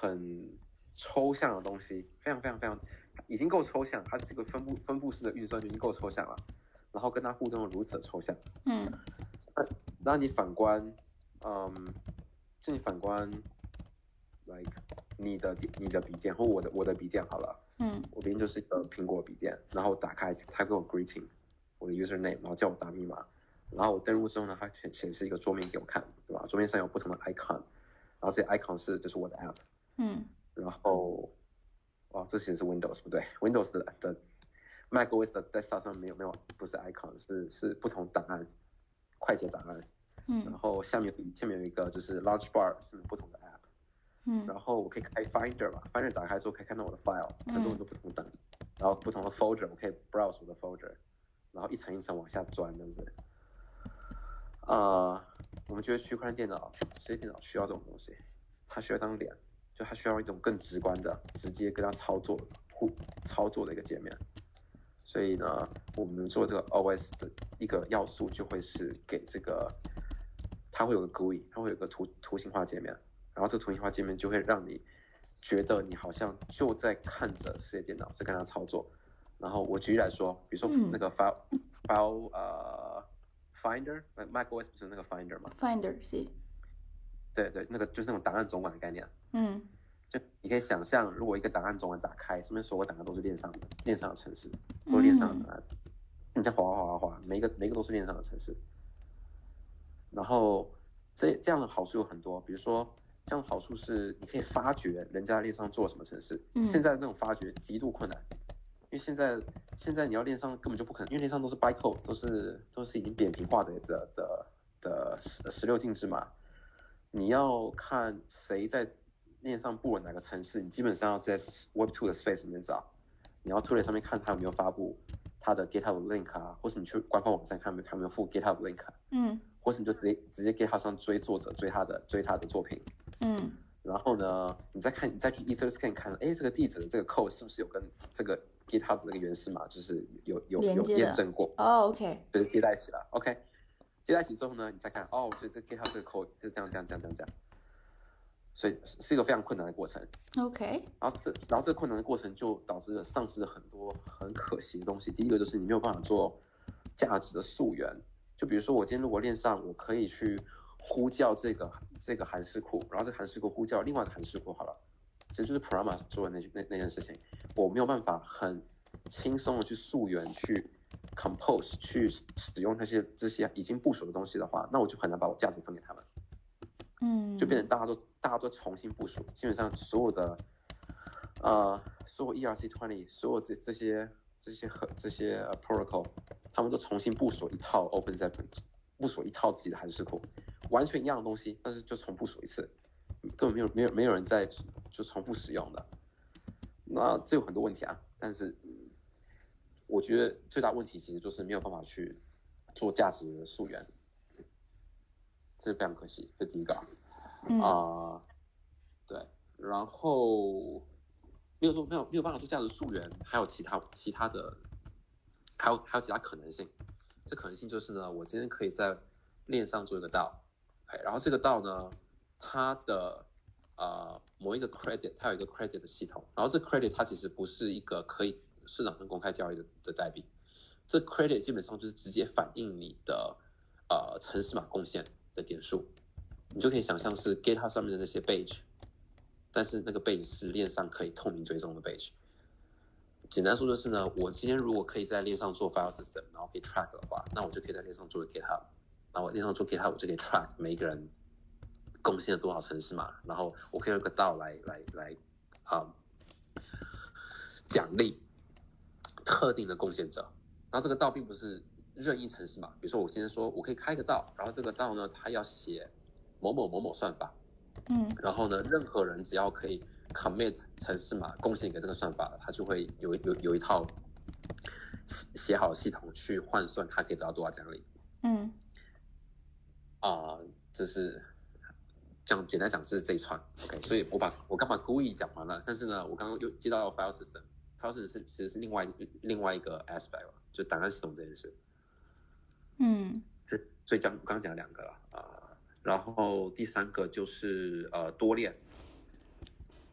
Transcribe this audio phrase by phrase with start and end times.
[0.00, 0.48] 很
[0.94, 2.78] 抽象的东西，非常非常非常
[3.26, 6.36] 已经够抽象，它是一个分布分布式的运算就已经够抽象了，
[6.92, 8.86] 然后跟它互动的如此的抽象，嗯
[9.56, 9.66] 那
[10.04, 10.80] 那你反观，
[11.44, 11.84] 嗯，
[12.62, 13.28] 就你反观
[14.44, 14.70] ，like
[15.16, 21.26] 你的你的笔电或我的我的笔电好了，嗯我笔电就是一个苹果笔电，然后打开它给我 greeting，
[21.78, 23.26] 我的 username，然后叫我打密码，
[23.72, 26.46] 然后我登录之后呢，它显显示一个桌面给我看，对吧？
[26.48, 27.60] 桌面上有不同的 icon，
[28.20, 29.56] 然后这些 icon 是就是我的 app，
[29.98, 30.24] 嗯。
[30.54, 31.30] 然后，
[32.08, 34.16] 哦，这其实是 Windows 不对，Windows 的的
[34.90, 38.44] macOS 的 desktop 上面没有没有不是 icon，是是不同档案，
[39.18, 39.78] 快捷档案，
[40.26, 40.44] 嗯。
[40.44, 43.60] 然嗯后下面有下面有一个就是 launch bar 是不同的 app，
[44.24, 44.46] 嗯。
[44.46, 48.26] 然后我可以开 Finder 吧，Finder 打开之后可以看到我的 file，很多很多不同档，
[48.78, 50.94] 然后不同的 folder 我可以 browse 我的 folder，
[51.52, 53.04] 然后一层一层往下钻这样子。
[54.66, 55.18] 呃，
[55.68, 56.70] 我们觉得区块链电脑、
[57.00, 58.14] 实际电脑需要这种东西，
[58.68, 59.34] 它需要一张脸，
[59.78, 62.36] 就它需要一种更直观的、直接跟它操作、
[62.72, 62.90] 互
[63.24, 64.12] 操作的一个界面。
[65.04, 65.46] 所以呢，
[65.94, 69.72] 我们做这个 OS 的一个要素就会是给这个，
[70.72, 72.92] 它会有个 GUI，它会有个图图形化界面，
[73.32, 74.82] 然后这个图形化界面就会让你
[75.40, 78.90] 觉得你好像就在看着世界电脑在跟它操作。
[79.38, 81.36] 然后我举例来说，比如说嗯那个 file、
[81.84, 83.04] file 呃
[83.56, 86.26] Finder，那 macOS 不是那个 Finder 吗？，Finder 是，
[87.34, 89.06] 对对，那个就是那种档案总管的概念。
[89.32, 89.60] 嗯
[90.10, 94.50] 就你可以想象，如果一个档案总管打开，上面所有档案都是链上的，链上的城市，
[94.86, 95.62] 都是链上的档案。
[96.34, 98.56] 你这样滑滑滑滑滑，每一个每一个都是链上的城市。
[100.10, 100.72] 然后
[101.14, 102.88] 这这样的好处有很多，比如说
[103.26, 106.42] 这样的好处是你可以发掘人家链上做什么城市。
[106.54, 108.18] 嗯现在这种发掘极度困难，
[108.88, 109.38] 因为现在
[109.76, 114.46] 现在你要链上根本就不可能，因为链上都是 bytecode，都是都是已经扁平化的的的
[114.80, 116.26] 的十十六进制码。
[117.10, 118.88] 你要看谁在
[119.40, 121.36] 链上布了哪个城市，你基本上要在
[121.72, 122.84] Web Two 的 Space 里面找，
[123.42, 124.98] 你要 Twitter 上面看他有没有发布
[125.40, 129.40] 他的 GitHub link 啊，或是你去官方网站看有没有他有没有附 GitHub link，、啊、嗯。
[129.60, 132.80] 或是你就直接直接 GitHub 上追作者，追他的追他的作品，
[133.20, 133.52] 嗯。
[133.82, 143.36] 然后呢，你再看你再去 EtherScan 看，哎，这个地址的这个 code 是不是有跟这个 GitHub 的那个原始码就是有有有验证过，哦，OK，就是接在一起了，OK，
[144.08, 147.34] 接在一起之后呢，你再看，哦，所以这 GitHub 这个 code 是这样这样这样这样这样，
[148.54, 150.02] 所以是一个非常困难的过程。
[150.38, 155.10] OK，然后这然后这个困难的过程就导致了丧失了很多很可惜的东西。
[155.10, 156.40] 第一个就是你没有办法做
[156.96, 157.94] 价值的溯源，
[158.34, 160.40] 就比如说我今天如果链上我可以去
[160.78, 161.70] 呼叫这个
[162.00, 164.74] 这个函式库，然后这个函式库呼叫另外一个函式库好了，
[165.28, 167.14] 其实就是 Prama 做的那那那件事情，
[167.54, 168.64] 我没有办法很
[169.10, 170.70] 轻松的去溯源去
[171.16, 176.04] compose 去使用那些这些已经部署的东西的话，那我就很难把我价值分给他们。
[177.00, 180.36] 嗯，就变成大家都大家都重新部署，基本上所有的
[181.42, 184.10] 呃所有 ERC twenty 所有这这些
[184.40, 186.04] 这些和这些、呃 protocol，
[186.52, 188.46] 他们都重新部署一套 OpenZeppelin，
[188.96, 190.20] 部署一套自己的函式库，
[190.70, 192.68] 完全一样的东西，但是就重部署一次，
[193.36, 194.44] 根本没有没有没有人在
[194.90, 195.86] 就重复使用的。
[196.84, 198.67] 那这有很多问题啊，但是、嗯
[199.88, 202.22] 我觉得最大问题其实就是没有办法去
[202.74, 203.84] 做价值的溯源，
[205.58, 206.74] 这非常可惜，这第一个
[207.60, 208.22] 啊。
[209.06, 209.26] 对，
[209.56, 210.86] 然后
[211.58, 214.58] 没有说没有没有办法做价值溯源，还有其他其他的，
[215.56, 216.68] 还有还有其他可能性。
[217.24, 218.98] 这可能性就是呢，我今天可以在
[219.46, 220.44] 链上做一个道，
[220.86, 221.90] 哎，然后这个道呢，
[222.38, 223.26] 它的
[223.76, 230.24] 呃某一个 credit，它有一个 credit 的系统，然后这 credit 它其实不是一个可以市场上公开交易的的代币，
[230.86, 233.36] 这 credit 基本上就是直接反映你的
[233.88, 235.88] 呃城市码贡献的点数。
[236.50, 238.58] 你就可以想象是 GitHub 上面的那些 badge，
[239.52, 242.10] 但是那个 badge 是链上可以透明追踪的 badge。
[243.28, 248.62] 简单说就是呢，我今天如果可以在链上做 file system，然后可以 track 的话，那我就可以在链上做 GitHub，
[249.12, 251.06] 然后我链上做 GitHub，我就可以 track 每一个人
[252.00, 255.14] 贡献了多少城市码，然后我可以用一个道来来来
[255.64, 255.94] 啊、
[257.66, 258.18] 奖励
[259.28, 260.26] 特定的贡献者。
[260.70, 261.62] 然后这个道并不是
[261.94, 265.86] 任意城市嘛，比如说我今天说我可以开个道，然后这个道呢，它要写
[266.40, 267.30] 某某某某算法，
[267.90, 268.08] 嗯。
[268.22, 269.82] 然后呢，任何人只要可以
[270.14, 273.86] commit 城市码贡献给这个算法的，他就会有有有一套
[275.06, 277.84] 写写好的系统去换算，它可以得到多少奖励
[278.22, 278.50] 嗯。
[280.00, 280.38] 啊、
[280.72, 281.20] 这是
[282.24, 287.12] 讲简单讲是这一串，OK，所以我把我刚把 GUI 讲完了，但是呢，我刚刚又接到 file
[287.80, 288.86] system，file system 是其实是另外
[289.22, 291.54] 另外一个 aspect 了，就档案系统这件事。
[292.78, 293.22] 嗯
[293.84, 298.54] 所以讲刚刚讲两个了啊、然后第三个就是呃多链，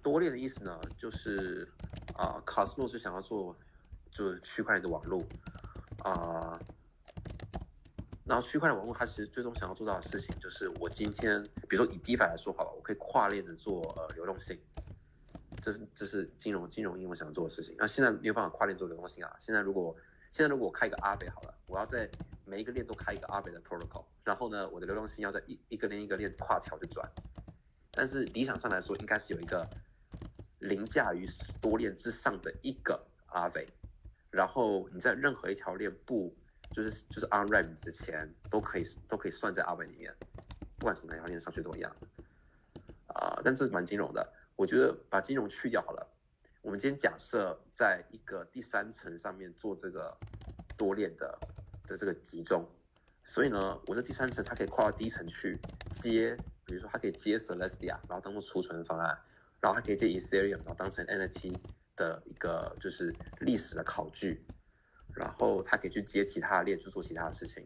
[0.03, 1.71] 多链的意思呢，就是
[2.13, 3.55] 啊，Cosmos 是想要做
[4.11, 5.25] 就是区块链的网络
[6.03, 6.59] 啊。
[8.25, 14.59] 然后区块链网络它其实最终想要做到的事情，就是我今天比如说以 DeFi 来说好了，我可以跨链的做呃流动性，
[15.65, 17.73] 这是这是金融金融应我想做的事情。
[17.79, 19.35] 那现在没有办法跨链做流动性啊。
[19.39, 19.95] 现在如果
[20.29, 22.07] 现在如果我开一个阿北好了，我要在
[22.45, 27.03] 每一个链都开一个阿北的 protocol，然后呢，我的流动性要在一一个链一个链跨桥去转。
[27.89, 29.67] 但是理想上来说，应该是有一个
[30.59, 31.27] 凌驾于
[31.59, 33.65] 多链之上的一个阿北，
[34.29, 36.31] 然后你在任何一条链不。
[36.71, 40.13] 就是就是 on ramp 的钱都可以都可以算在阿本里面，
[40.79, 41.95] 不管从哪条链上去都一样，
[43.05, 44.33] 啊，但这是蛮金融的。
[44.55, 46.07] 我觉得把金融去掉好了。
[46.61, 50.17] 我们今天假设在一个第三层上面做这个
[50.77, 51.37] 多链的
[51.85, 52.67] 的这个集中，
[53.23, 55.59] 所以呢，我这第三层它可以跨到第一层去
[55.95, 56.35] 接，
[56.65, 59.17] 比如说它可以接 Celestia，然后当做储存方案，
[59.61, 61.55] 然后它可以接 Ethereum，然后当成 NFT
[61.95, 64.45] 的一个就是历史的考据。
[65.13, 67.65] 然后它可以去接其他的链去做其他的事情，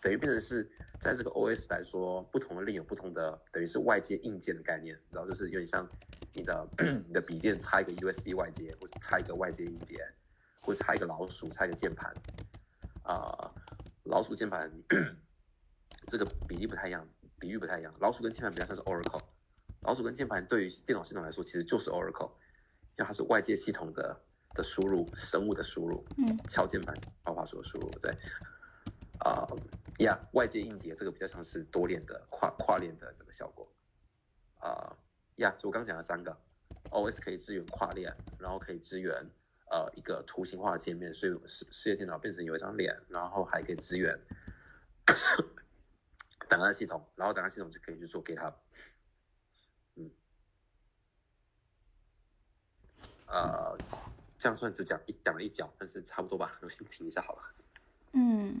[0.00, 0.70] 等于变成是
[1.00, 5.88] 在这个 OS 来说，不同的链有不同的，等于是外接硬件的概念，然后就是有点像
[6.34, 6.68] 你的
[7.06, 9.98] 你的笔电插一个 USB 外接，或是插一个外接硬碟，
[10.60, 12.12] 或是插一个老鼠，插一个键盘，
[13.02, 13.52] 啊，
[14.04, 14.70] 老鼠键盘
[16.08, 17.08] 这个比例不太一样，
[17.38, 19.22] 比喻不太一样，老鼠跟键盘比较像是 Oracle，
[19.80, 22.32] 老鼠跟键盘对于电脑系统来说其实就是 Oracle，
[22.96, 24.24] 因为它是外界系统的。
[24.54, 26.94] 的输入，生物的输入，嗯，敲键盘、
[27.24, 28.08] 画画术的输入，对，
[29.18, 29.44] 啊，
[29.98, 33.68] 呀，外界硬碟这个比较像是多链的跨跨链的这个效果，
[34.60, 34.96] 啊，
[35.36, 36.36] 呀，就我刚讲的三个
[36.90, 39.12] ，OS 可以支援跨链，然后可以支援
[39.70, 44.18] 呃一个图形化的界面，所以世世界电脑变成有一张脸，然后还可以支援
[46.48, 48.54] 档案系统，然后档案系统就可以去做 GitHub，
[49.96, 50.10] 嗯，
[53.26, 53.76] 呃。
[54.36, 57.42] 这样算只讲一讲了一讲，但是差不多吧，我先停一下好了。
[58.12, 58.58] 嗯，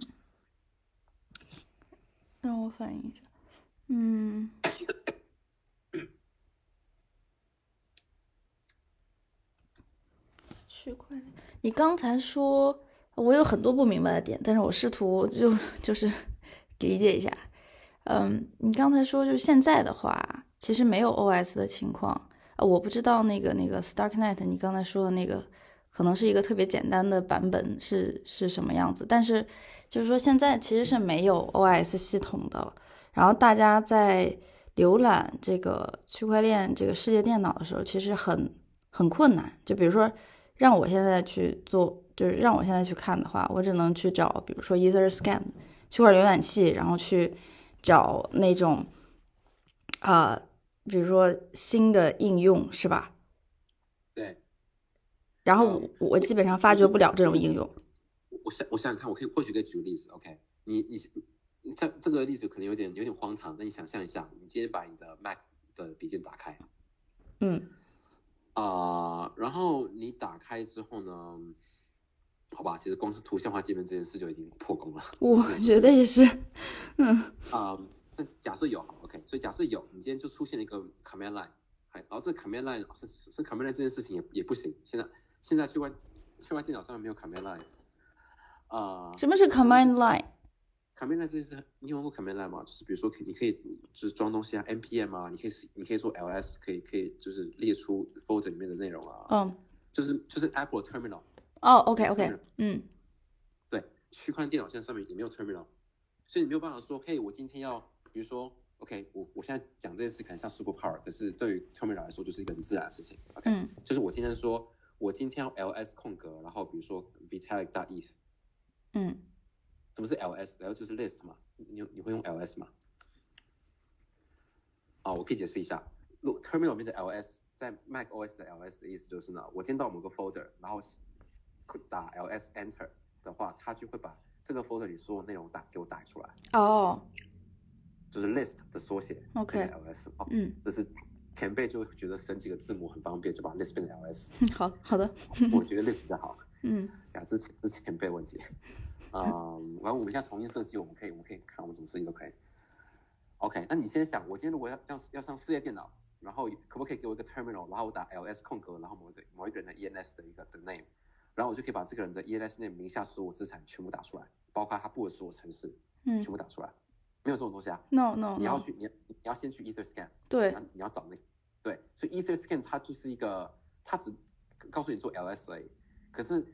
[2.40, 3.22] 让我反应一下。
[3.88, 4.50] 嗯，
[10.84, 11.22] 区块链，
[11.62, 12.78] 你刚才说
[13.14, 16.10] 我有很多不明白的点，但是我试图就就是
[16.80, 17.30] 理解一下。
[18.04, 20.14] 嗯，你刚才说就是现在的话，
[20.58, 22.12] 其实没有 OS 的情况
[22.56, 25.42] 啊，我不知道那个那个 Starknet，你刚才说的那个。
[25.96, 29.46] 可能是一个特别简单的版本是是什么样子，但是
[29.88, 32.72] 就是说现在其实是没有 OS 系统的，
[33.12, 34.36] 然后大家在
[34.74, 38.52] 浏览这个区块链这个世界电脑的时候，其实很
[38.90, 39.52] 很困难。
[39.64, 40.10] 就比如说
[40.56, 45.42] 让我现在去做，就是让我现在去看的话，我只能去找，比如说 User Scan，
[45.90, 47.34] 去块浏览器，然后去
[47.82, 48.86] 找那种
[50.00, 50.40] 啊，
[50.84, 53.14] 比如说新的应用，是吧？
[54.14, 54.40] 对
[55.42, 57.68] 然后我基本上发掘不了这种应用。
[58.44, 60.08] 我想我想想看，我可以或许可以举个例子。
[60.10, 60.96] OK，你你
[61.62, 65.38] 你这这个例子可能有点有点荒唐，那你想象一下，你今天把你的 Mac
[65.74, 66.58] 的笔电打开，
[67.40, 67.68] 嗯，
[68.54, 71.38] 啊，然后你打开之后呢，
[72.52, 75.02] 好吧，其实光是图像化界面这件事就已经破功了。
[75.20, 76.24] 我觉得也是，
[76.96, 77.16] 嗯
[77.50, 77.78] 啊，
[78.16, 81.48] 那假设有好 OK，所以假设有，你今天就出现了一个 Command Line，
[81.90, 85.06] 还然后这 Command Line 是是 Command Line 这件事情也也不行，现在。
[85.46, 85.92] 现在去外
[86.40, 87.60] 去外电脑上面没有 command line，
[88.68, 89.14] 啊？
[89.18, 89.92] 什么是 command
[90.94, 92.62] line？command line 这是你用过 command line 吗？
[92.64, 93.52] 就是比如说，你可以
[93.92, 99.26] 就是装东西啊，npm 啊，你可以你可以做 ls，可以可以就是列出 folder 里面的内容啊。
[99.30, 99.56] 嗯，
[99.92, 101.22] 就是就是 Apple terminal。
[101.60, 102.82] 哦，OK OK，嗯，
[103.68, 105.66] 对，区块链电脑现在上面也没有 terminal，
[106.26, 107.80] 所以你没有办法说，嘿，我今天要
[108.12, 113.18] 比如说，OK，我我现在讲这件事可能像 super power，可是对于 terminal 来说就是一个很自然的事情。
[113.34, 113.50] OK，
[113.84, 114.70] 就是我今天说。
[114.96, 118.10] 我今天要 ls 空格，然后比如说 vitalik 大 eth，
[118.94, 119.18] 嗯，
[119.94, 122.68] 什么是 ls？l 就是 list 嘛，你你会用 ls 吗？
[125.02, 125.82] 啊，我可以解释一下
[126.22, 130.80] ，terminal 里面的 ls 在 mac os 的 ls 的意思就是呢，我进到某个 folder，然后
[131.88, 132.88] 打 ls enter
[133.22, 136.34] 的话，它就会把这个 folder 里所有内容打给我打出来。
[136.52, 137.06] 哦，
[138.10, 139.22] 就是 list 的缩写。
[139.34, 140.86] OK，ls，嗯，这是。
[141.36, 144.30] 前辈就觉得省几个字母很方便，就把 list 变成 ls。
[144.54, 145.12] 好好的，
[145.52, 146.36] 我觉得 list 比较好。
[146.64, 148.40] 嗯，呀，之前之前被问题。
[149.12, 152.32] 嗯，完我们现在重新设计，我们可以我们可以看我们怎么设计都可以。
[153.38, 160.84] OK，那你先想，我今天如果要要要上事业电脑，然后可不可以给我一个 terminal，然后我打 ls 空格，然后某一个某一个人的 ENS 的一个的 name，
[161.34, 165.72] 然后我就可以把这个人的 ENS name 名下所有资产全部打出来，包括他布的所有城市，
[166.04, 166.72] 嗯，全部打出来。
[167.22, 171.16] 没有这种东西啊？No No，你要去你你要先去 EtherScan，对，你要找那
[171.62, 173.50] 对，所以 EtherScan 它就是一个，
[173.82, 174.14] 它只
[174.70, 175.66] 告诉你做 LSA，
[176.14, 176.46] 可是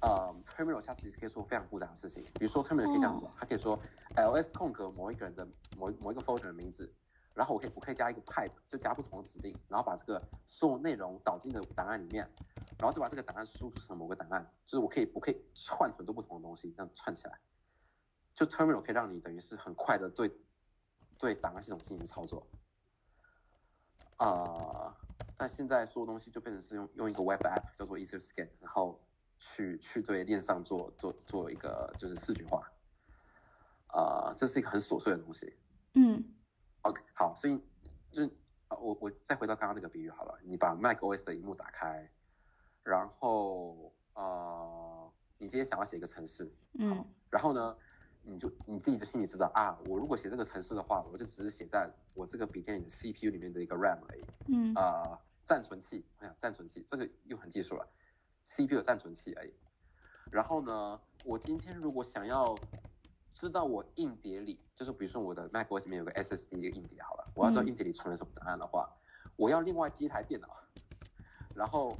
[0.00, 3.78] 呃 Terminal 它其实可以做非常复杂的事情，比如说 Terminal 可以这样子，它可以说
[4.16, 6.90] ls 空格某一个人的某某一个 folder 的名字，
[7.34, 12.26] 然后我可以我可以加一个 pipe，就加不同的指令，然后把这个所有内容导进的档案里面，
[12.78, 17.38] 然后再把这个档案输出成某个档案，就是我可以我可以串很多不同的东西，这样串起来，
[18.34, 20.34] 就 Terminal 可以让你等于是很快的对
[21.18, 22.46] 对档案系统进行操作。
[24.16, 24.96] 啊，
[25.42, 29.02] 但现在所有东西就变成是用用一个 web app 叫做 EtherScan，然后
[29.40, 32.60] 去去对链上做做做一个就是视觉化，
[33.88, 35.52] 啊，这是一个很琐碎的东西。
[35.94, 36.22] 嗯
[36.82, 37.60] ，OK，好，所以
[38.12, 38.24] 就
[38.68, 42.08] 啊，我我再回到刚刚那个比喻好了，你把 Mac OS 的荧幕打开，
[42.84, 47.76] 然后呃，你今天想要写一个程式，嗯，然后呢？
[48.24, 54.22] 你就你自己就心里知道啊，我如果写这个程式的话，我就只是写在我这个笔电里的 CPU 里面的一个 RAM 而已。
[54.46, 57.88] 嗯，啊，暂存器，我想暂存器这个又很技术了
[58.42, 59.54] ，CPU 的暂存器而已。
[60.30, 62.54] 然后呢，我今天如果想要
[63.32, 68.88] 知道我硬碟里，就是比如说我的 macOS 里面有个 SSD 一个硬碟好了，我要知道硬碟里存了什么档案的话，
[69.36, 70.48] 我要另外接一台电脑，
[71.54, 71.98] 然后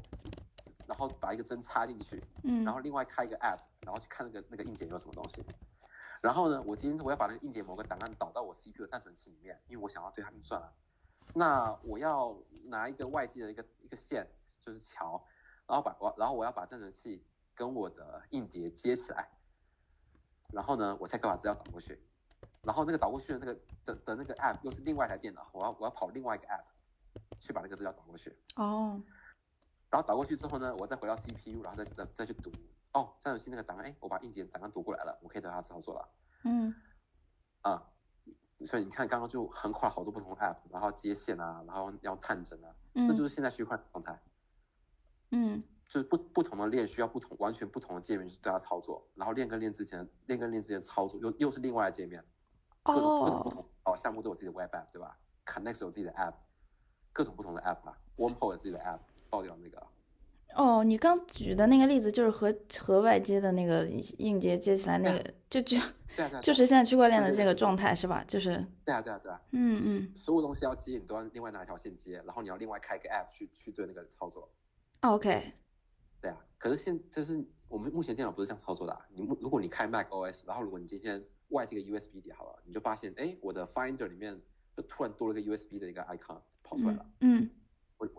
[0.87, 5.45] 然后把一个针插进去，嗯，然后另外开一个 app，然后去看那个那个硬碟有什么东西。
[6.23, 10.73] 然后呢，我今天我要把那个硬碟某个档案导到我 CPU 的暂存器里面，因为我想要对它运算啊。
[11.35, 14.27] 那我要拿一个外接的一个一个线，
[14.61, 15.25] 就是桥，
[15.67, 17.25] 然后把我然后我要把暂存器
[17.55, 19.29] 跟我的硬碟接起来，
[20.53, 22.01] 然后呢，我才可以把资料导过去。
[22.63, 26.65] 然后那个导过去的那个的的那个 app 又是另外一台电脑，我要我要跑另外一个 app
[27.41, 28.37] 去把那个资料导过去。
[28.57, 29.03] 哦。
[29.91, 32.51] 然后导过去之后呢，我再回到 CPU，然后再再再去读。
[32.93, 36.09] 哦，暂存器那个档案，哎，我把硬件档案读过来了，我可以对它操作了。
[36.45, 36.75] 嗯，
[37.63, 37.91] 啊，
[38.67, 44.23] 所以你看刚刚就横跨好多不同的 app，然后接线啊，然后要探针啊，这就是现在区块链状态。
[45.31, 52.23] 嗯，就是不不同的链需要不同完全不同的界面去对它操作，然后链跟链之间链跟链之间操作又又是另外的界面，
[52.83, 56.35] 各种各种不同哦，项目都有自己的 web app 对吧？Connect 有自己的 app，
[57.13, 59.01] 各种不同的 app 啊，Wormhole 有自己的 app，
[59.31, 59.87] 爆掉那个。
[60.55, 63.87] 哦，你刚举的那个例子就是和和外接的那个
[64.19, 65.77] 硬碟接起来那个，就就
[66.43, 68.25] 就是现在区块链的这个状态是吧？
[68.29, 74.51] 就是对啊对啊对啊，嗯嗯，所有东西要接，你都要另外拿一条线接，然后你要另外开一个 app 去去对那个操作。
[75.01, 75.53] OK，
[76.21, 78.99] 对啊，可是现就是我们目前电脑不是这样操作的。
[79.15, 84.41] 你如果你开 Mac OS，然后如果你今天外接个 USB 碟好了，你就发现哎，我的 Finder 里面
[84.77, 87.07] 就突然多了个 USB 的一个 icon 跑出来了。
[87.21, 87.49] 嗯。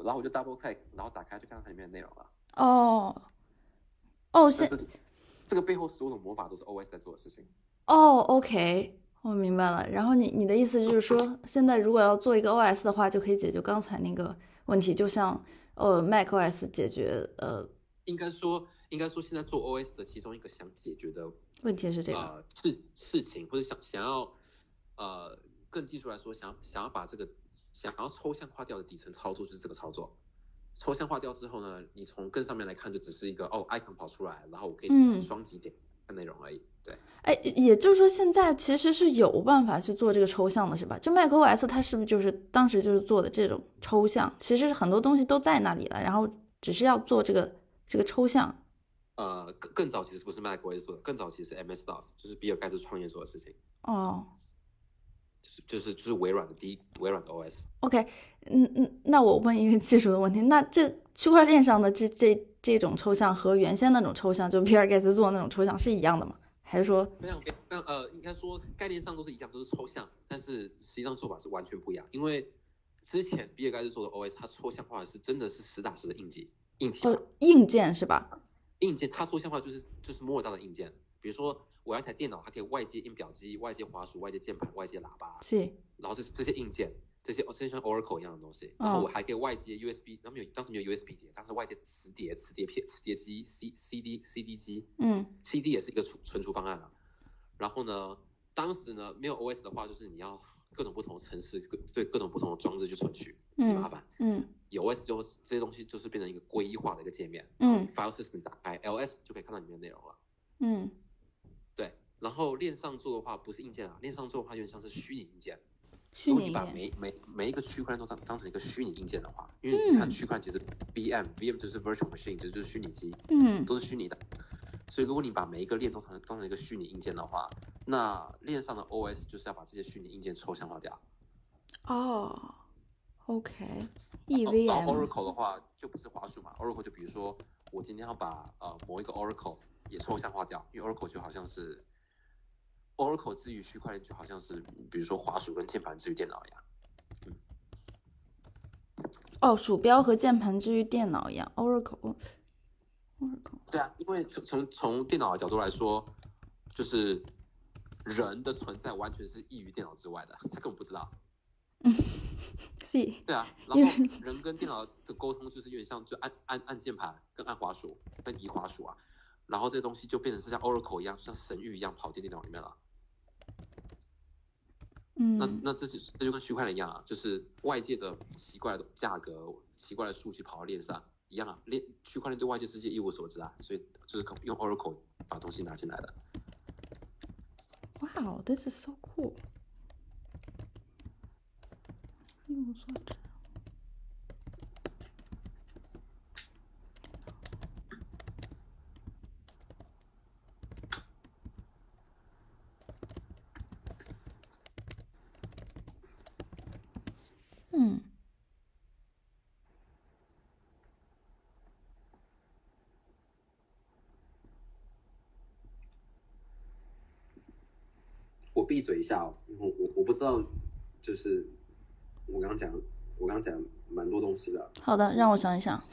[0.03, 2.25] 然后我就 double click，然后打开就看到它里面的内容了。
[2.55, 3.21] 哦，
[4.31, 4.69] 哦，现
[5.47, 7.45] 这个背后所有的魔法都是 OS 在做的事情。
[7.87, 9.87] 哦，OK，我明白了。
[9.89, 14.35] 然后你你的意思就是说，现在如果要做一个 OS 的话，就可以解决刚才那个
[14.65, 15.43] 问题，就像
[15.75, 17.67] 呃 macOS 解决呃，
[18.05, 21.29] 应该说应该说现在做 OS 的其中一个想解决的
[21.63, 24.31] 问题是这个事事情，或者想想要
[24.95, 25.37] 呃
[25.69, 27.27] 更技术来说，想想要把这个。
[27.73, 30.15] 想要抽象化掉的底层操作就是这个操作，
[30.75, 35.73] 抽象化掉之后呢，你从更上面来看就只是一个哦，icon 跑出来，然后我可以双击点
[36.07, 36.61] 看内容而已。
[36.83, 40.99] 对，哎，也就是说现在其实是有办法去做这个抽象的，是吧？
[40.99, 44.33] 就 macOS 它是不是就是当时就是做的这种抽象？
[44.39, 46.27] 其实很多东西都在那里了，然后
[46.61, 47.55] 只是要做这个
[47.87, 48.55] 这个抽象。
[49.15, 53.53] 呃，更更早其实不是 macOS 做的，更早其实是 MS DOS，就是比尔盖茨创业做的事情。
[53.83, 54.25] 哦。
[55.67, 57.53] 就是就是微软的第一微软的 OS。
[57.81, 58.05] OK，
[58.47, 66.35] 嗯嗯，那我问一个技术的问题，那这区块链上的这这这种抽象和原先那种抽象，就比尔盖茨做的那种抽象是一样的吗？
[66.61, 67.05] 还是说？
[67.19, 72.05] 非常非常呃，应该说概念上都是一样，都是抽象，但是实际上做法是完全不一样。
[72.11, 72.49] 因为
[73.03, 76.47] 之前比尔盖茨做的 OS，它抽象化的是真的是实打实的硬件
[76.79, 78.39] 硬件、哦，硬件是吧？
[78.79, 80.91] 硬件它抽象化就是就是摸得到的硬件，
[81.23, 81.65] 比如说。
[81.85, 85.57] 我要一台电脑，它可以外接印表机、外接滑鼠、外接键盘、外接喇叭，是。
[85.97, 86.89] 然后这这些硬件，
[87.21, 88.73] 这些哦，这些像 Oracle 一样的东西。
[88.79, 94.87] 然后我还可以外接 USB，然后没有当时没有 USB 碟，当时外接磁碟、磁碟片、磁碟机、C CD CD 机。
[94.99, 95.25] 嗯。
[95.43, 96.89] CD 也是一个存存储方案啊。
[97.57, 98.17] 然后呢，
[98.53, 100.39] 当时呢没有 OS 的话，就是你要
[100.73, 101.59] 各种不同的城市，
[101.91, 104.01] 对各种不同的装置去存取，很麻烦。
[104.19, 104.47] 嗯。
[104.69, 107.45] 有 OS 就这些东西就是变成一个归一化的一个界面。
[107.59, 107.85] 嗯。
[107.93, 110.15] File System 打开 LS 就可以看到里面的内容了。
[110.59, 110.89] 嗯。
[112.23, 115.59] 然后链上做的话不是硬件啊，链上做的话有点像是虚拟硬件。
[116.25, 120.63] 如果你把每每每一个区块链都当当成一个虚拟硬件的话，因为你看区块链其实
[120.93, 124.17] VM，VM 就是 virtual machine，这就是虚拟机，嗯，都是虚拟的。
[124.89, 127.49] 所以如果你把每一个链都成当成一个虚拟硬件的话，
[127.87, 130.97] 那链上的 OS 就是要把这些虚拟硬件抽象化掉。
[131.87, 132.55] 哦
[133.25, 134.67] OK，EVM。
[134.67, 137.35] 到 Oracle 的话，就不是滑鼠嘛，Oracle 就比如说
[137.71, 139.57] 我今天要把呃某一个 Oracle
[139.89, 141.83] 也抽象化掉，因为 Oracle 就好像是
[142.97, 146.63] Oracle 之于区块链就好像是比如说滑鼠跟键盘之于电脑一样。
[147.25, 147.33] 嗯
[149.41, 152.15] 哦，鼠标和键盘之于电脑一样，Oracle。
[153.19, 153.59] Oracle。
[153.69, 156.05] 对啊，因为从从从电脑的角度来说，
[156.73, 157.21] 就是
[158.05, 161.11] 人的存在完全是异于电脑之外的，他根本不知道。
[161.79, 161.93] 嗯
[162.85, 163.21] ，C。
[163.25, 168.95] 对啊， 然后人跟电脑的沟通就是有点像，就按按按键盘跟按滑鼠跟移滑鼠啊，
[169.47, 172.73] 然后这个东西就变成是像 Oracle 一样，像神域一样跑进电脑里面了。
[175.15, 181.59] 嗯，那那这就这就跟区块链一样啊，就是外界的奇怪的价格、奇怪的数据跑到链上一样啊。
[181.65, 184.97] 链区块链对外界世界一无所知啊，所以就是用 Oracle
[185.29, 186.13] 把东西拿进来的。
[187.99, 189.33] Wow, this is so cool.
[192.47, 193.15] 一无所知。
[207.75, 207.99] 嗯，
[218.63, 220.41] 我闭嘴一下哦，我我我不知道，
[221.01, 221.45] 就是
[222.27, 222.71] 我刚刚讲，
[223.17, 224.71] 我刚刚讲蛮多东西的。
[224.79, 225.83] 好的，让我想一想。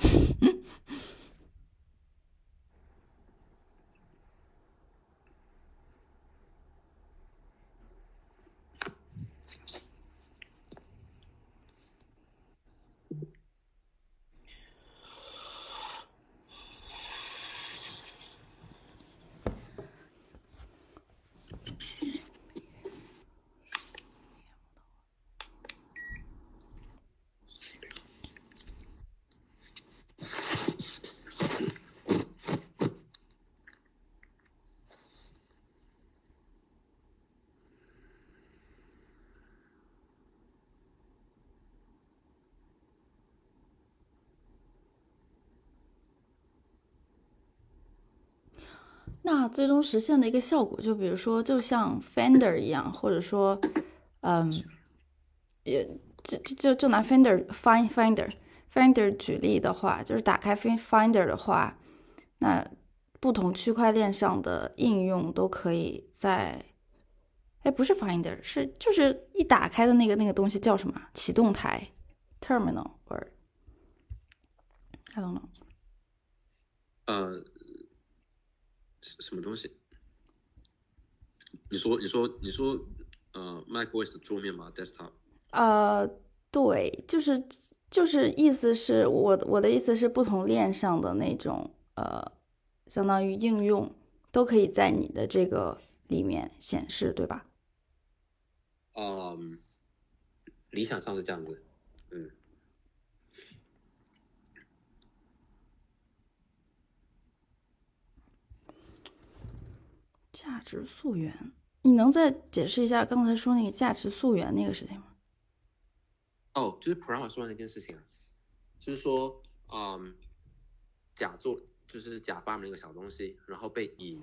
[49.23, 53.61] 那最终实现的一个效果，就比如说，就像 Finder 一样，或者说，
[54.21, 54.51] 嗯，
[55.65, 55.87] 也
[56.23, 58.31] 就就就拿 Finder Find Finder
[58.73, 61.77] Finder 举例的话，就是打开 Finder 的话，
[62.39, 62.67] 那
[63.21, 66.65] 不同区块链上的应用都可以在，
[67.63, 71.01] 哎，不是 Finder，是就是一打开的那个那个东西叫什么？
[71.15, 71.89] 启动台
[72.41, 73.27] Terminal or
[75.15, 75.43] I don't know。
[77.07, 77.45] 呃。
[79.03, 79.73] 什么东西？
[81.71, 82.79] 你说，你说，你说，
[83.33, 85.13] 呃，macOS 的桌面吗？desktop？
[85.53, 86.07] 呃，
[86.51, 87.43] 对，就是
[87.91, 92.33] 就是意思是我我的意思是不同链上的那种呃，
[92.87, 93.95] 相当于应用
[94.31, 97.47] 都可以在你的这个里面显示，对吧？
[98.95, 99.59] 嗯，
[100.71, 101.63] 理想上是这样子，
[102.11, 102.31] 嗯。
[110.41, 115.05] 价值溯源，你能再解释一下刚才说那个价值溯源那个事情吗？
[116.55, 118.01] 哦，就是普拉玛说的那件事情啊，
[118.79, 120.15] 就是说，嗯，
[121.15, 124.19] 甲做就是甲发明一个小东西，然后被乙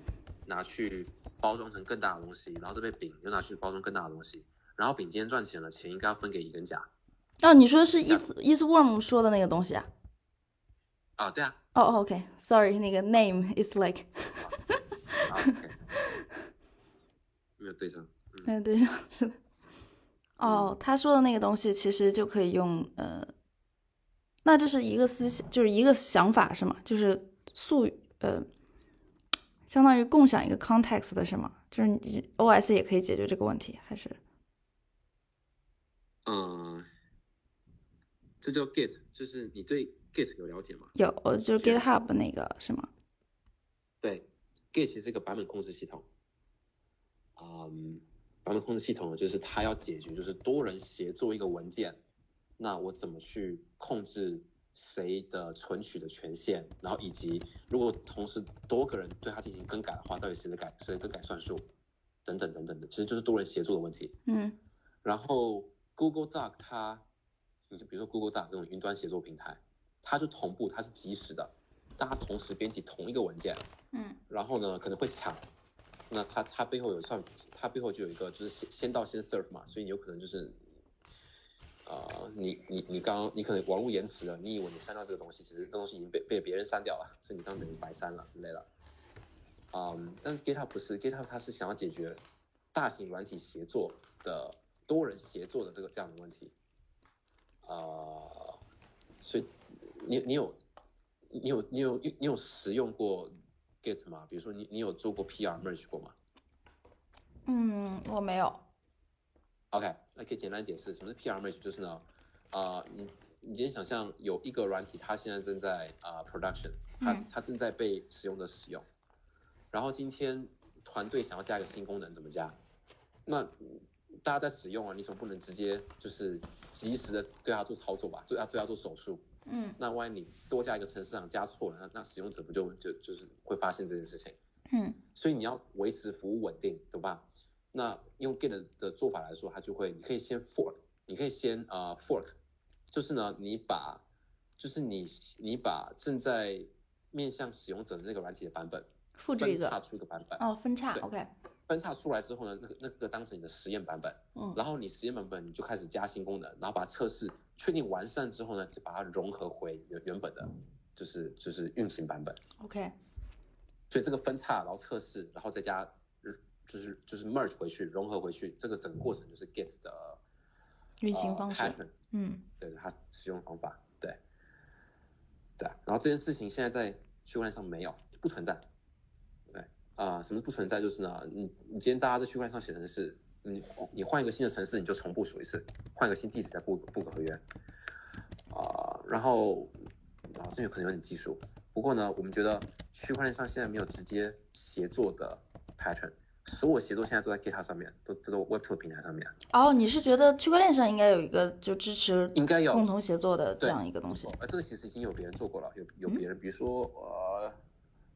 [0.46, 1.08] 拿去
[1.40, 6.82] 包装成更大的东西，然后这被丙又拿去包装更大的东西，然后丙今天赚钱了，钱应该要分给乙跟甲。
[7.42, 9.86] 哦，你说是 is is worm 说的那个东西啊？
[11.14, 11.54] 啊，对啊。
[11.74, 14.06] 哦，OK，Sorry，那个 name is like。
[17.78, 18.06] 对上，
[18.44, 19.34] 没有对上，是的。
[20.36, 23.26] 哦，他说的那个东西其实就可以用呃，
[24.44, 26.76] 那这是一个思想，就是一个想法是吗？
[26.84, 27.88] 就是素
[28.18, 28.42] 呃，
[29.66, 31.52] 相当于共享一个 context 的是吗？
[31.70, 34.08] 就是你 OS 也可以解决这个问题，还是？
[36.26, 36.84] 嗯，
[38.40, 40.88] 这叫 Git，就是你对 Git 有了解吗？
[40.94, 42.88] 有，就是 GitHub 那个是吗？
[44.00, 44.28] 对
[44.72, 46.04] ，Git 是一个版本控制系统。
[47.40, 48.00] 嗯，
[48.42, 51.94] 版本控制系统呢，就是它要解决就是多人协作一个文件，
[52.56, 54.42] 那我怎么去控制
[54.74, 61.56] 谁的存取的权限，然后以及如果同时多个人对它进行更改的话，到底谁的改谁的更改算数，
[62.24, 64.12] 等等等等的，其实就是多人协作的问题。
[64.26, 64.58] 嗯，
[65.02, 67.00] 然后 Google Doc 它，
[67.68, 69.56] 你就比如说 Google Doc 这种云端协作平台，
[70.02, 71.48] 它就同步，它是即时的，
[71.96, 73.56] 大家同时编辑同一个文件。
[73.92, 75.36] 嗯，然后呢，可能会抢。
[76.10, 77.22] 那它它背后有算，
[77.54, 80.50] 它背后就有一个就是先先到先 serve 嘛，所以你有可能就是，
[81.84, 88.66] 呃，你你你刚刚你可能网络延迟了，你以为你删掉这个东西，其实这东西已经被被别人删掉了，所以你刚等于白删了之类的。
[89.72, 92.16] 嗯，但是 GitHub 不是 GitHub，它是想要解决
[92.72, 93.92] 大型软体协作
[94.24, 94.50] 的
[94.86, 96.50] 多人协作的这个这样的问题。
[97.66, 98.58] 呃，
[99.20, 99.44] 所以
[100.06, 100.54] 你你有
[101.28, 103.30] 你有你有你有使用过
[103.82, 104.26] Git 吗？
[104.28, 106.14] 比如说你你有做过 PR merge 过吗
[107.46, 108.60] 嗯，我没有。
[109.70, 112.02] ？OK，那可以简单解释什么是 PR merge，就是呢，
[112.50, 113.04] 啊、你
[113.40, 118.84] 你今天想象有一个软体，它现在正在啊、production，它嗯它正在被使用的使用，
[119.70, 120.48] 然后今天
[120.84, 122.52] 团队想要加一个新功能，怎么加？
[123.24, 123.42] 那
[124.22, 129.22] 大家在使用啊，你总不能直接就是及时的对它做操作吧，对它对它做手术。
[129.50, 134.32] 嗯那万一你多加一个城市上加错了，那那使用者不就就就是会发现这件事情？
[134.72, 137.24] 嗯所以你要维持服务稳定，懂吧？
[137.72, 142.32] 那用 Git 的做法来说，它就会，你可以先 fork，你可以先呃 fork，
[142.90, 144.00] 就是呢，你把，
[144.56, 145.06] 就是你
[145.38, 146.66] 你把正在
[147.10, 148.84] 面向使用者的那个软体的版本
[149.14, 149.80] 复制一分叉。
[149.80, 150.92] 出一个版本，哦，分叉。
[150.92, 151.26] 对 OK。
[151.66, 160.48] 分叉出来之后呢，那个那个当成你的实验版本，嗯然后你实验版本你就开始加新功能，然后把测试确定完善之后呢，再把它融合回原原本的，
[160.94, 162.34] 就是就是运行版本。
[162.60, 162.90] OK。
[163.90, 165.80] 所以这个分叉，然后测试，然后再加，
[166.22, 166.32] 呃
[166.66, 170.18] 就是就是 merge 回去，融合回去，这个整个过程就是 Git 的
[171.00, 171.62] 运行方式。
[171.62, 171.74] 呃、
[172.12, 174.14] 嗯对它使用方法，对，
[175.56, 175.76] 对啊。
[175.84, 176.92] 然后这件事情现在在
[177.24, 178.60] 区块链上没有，不存在。
[179.52, 179.64] 对
[179.96, 180.80] 啊、什么不存在？
[180.80, 183.18] 就是呢，你你今天大家在区块链上写程式，
[183.48, 187.32] 你你换一个新的城市，你就重部署一次，换一个新地址再布布个合约，
[188.50, 189.68] 啊、然后
[190.38, 191.38] 啊，这有可能有点技术，
[191.72, 192.60] 不过呢，我们觉得
[192.92, 195.38] 区块链上现在没有直接协作的
[195.78, 196.12] pattern，
[196.44, 204.26] 所有协作现在都在 GitHub 上面，都都在 Web2 平台上面，哦，你是觉得区块链上应该有一个就支持应该有共同协作的这样一个东西？
[204.40, 207.52] 呃，这个其实已经有别人做过了，有有别人，比如说呃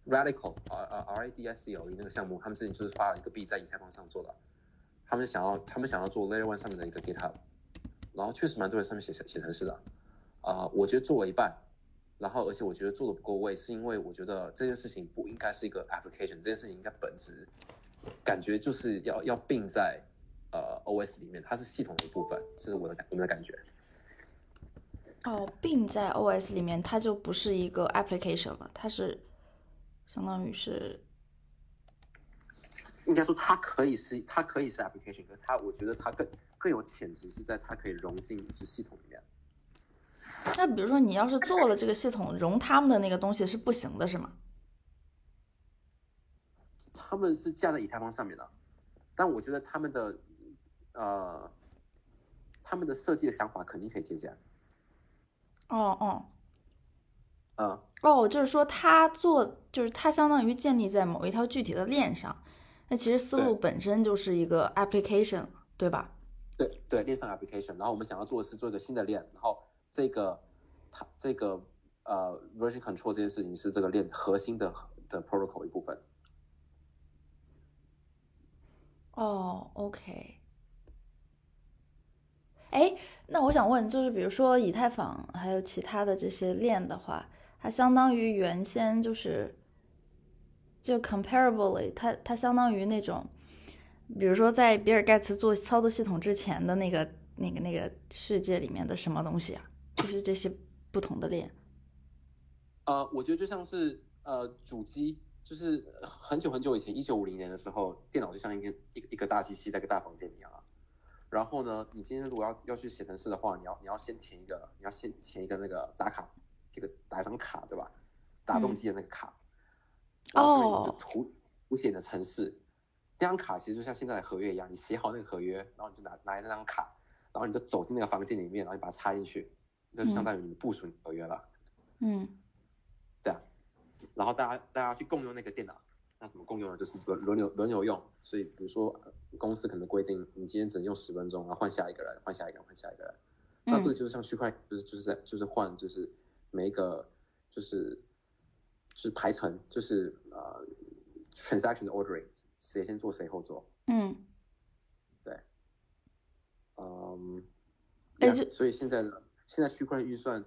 [0.06, 4.34] ，Radical 啊啊 R A D S C L E 那个项目，他们之前就是发了一个币在以太坊上做的，
[5.12, 7.32] 他们想要他们想要做 Layer One 上面的一个 GitHub，
[8.14, 9.78] 然后确实蛮多人上面写写程式的，
[10.40, 11.54] 啊、我觉得做了一半，
[12.16, 17.46] 然后而且我觉得做的不够位，是因为我觉得这件事情不应该是一个 application，这件事情应该本质
[18.24, 20.02] 感觉就是要要并在
[20.50, 23.54] 呃 OS 里面，它是系统的一部分，这是我的感我们的感觉。
[25.24, 29.20] 哦，并在 OS 里面，它就不是一个 application 了，它是
[30.06, 30.98] 相当于是
[33.06, 36.26] 应该说它可以是它可以是 application，可是它我觉得它更
[36.58, 39.22] 更有潜质是在它可以融进一支系统里面。
[40.56, 44.32] 那比如说你要是做了这个系统，融他们的那个东西是不行的，是吗？
[46.94, 48.50] 他们是架在以太坊上面的，
[49.14, 50.18] 但我觉得他们的
[50.92, 51.50] 呃
[52.62, 54.36] 他们的设计的想法肯定可以借鉴。
[55.68, 56.26] 哦哦
[57.56, 62.42] 嗯，哦，就是说他做，就是他相当于建立在某一条具体的链上，
[62.92, 65.46] 那其实思路本身就是一个 application，
[65.78, 66.12] 对吧？
[66.58, 69.58] 对对，链上 application，然后我们想要做的是做一个新的链，然后
[69.90, 70.38] 这个
[70.90, 71.58] 它这个
[72.02, 74.70] 呃 version control 这件事情是这个链核心的
[75.08, 75.98] 的 protocol 一部分。
[79.12, 80.36] 哦，OK。
[82.72, 82.94] 哎，
[83.26, 87.26] 那我想问，就是比如说以太坊还有其他的这些链的话，
[87.58, 89.58] 它相当于原先就是
[90.82, 93.24] 就 comparably，它它相当于那种，
[94.18, 99.70] 比如说在比尔盖茨做操作系统之前的那个那个那个世界里面的什么东西啊？
[99.96, 100.52] 就是这些
[100.90, 101.54] 不同的链。
[102.84, 110.58] 呃，我觉得就像是呃主机，就是很久很久以前，一九五零年的时候，电脑就像一个一个一个大机器在一个大房间一样啊。
[111.30, 116.28] 然后呢，你今天如果要要去写程式的话，你要你要先填一个，你要先填一个那个打卡，
[116.72, 117.88] 这个打一张卡，对吧？
[118.44, 119.32] 打动机的那个卡。
[120.32, 121.34] 然后你就哦涂
[121.68, 122.58] 涂写你的城市，
[123.18, 126.94] 那张卡其实就像现在的合约一样，你写好那个合约，然后你就拿拿来那张卡，
[127.32, 129.52] 然后你就走进那个房间里面，然后你把它插进去，
[129.94, 131.48] 这就相当于你部署你合约了。
[132.00, 132.28] 嗯
[133.22, 133.40] 对啊，
[134.14, 135.80] 然后大家大家去共用那个电脑，
[136.18, 136.76] 那怎么共用呢？
[136.76, 138.02] 就是轮轮流轮流用。
[138.20, 143.14] 所以比如说呃公司可能规定你今天只能用十分钟，然后换下一个人，换下一个人，换下一个人。
[143.64, 146.12] 那这个就是像区块链，就是就是在就是换，就是
[146.50, 147.08] 每一个
[147.48, 148.02] 就是
[149.02, 150.64] 就是排程，就是呃
[151.32, 152.24] transaction ordering，
[152.56, 153.68] 谁先做谁后做。
[153.88, 154.14] 嗯，
[155.24, 155.36] 对
[156.76, 157.42] 嗯，
[158.20, 159.10] 哎 yeah，就所以现在呢，
[159.48, 160.44] 现在区块链运算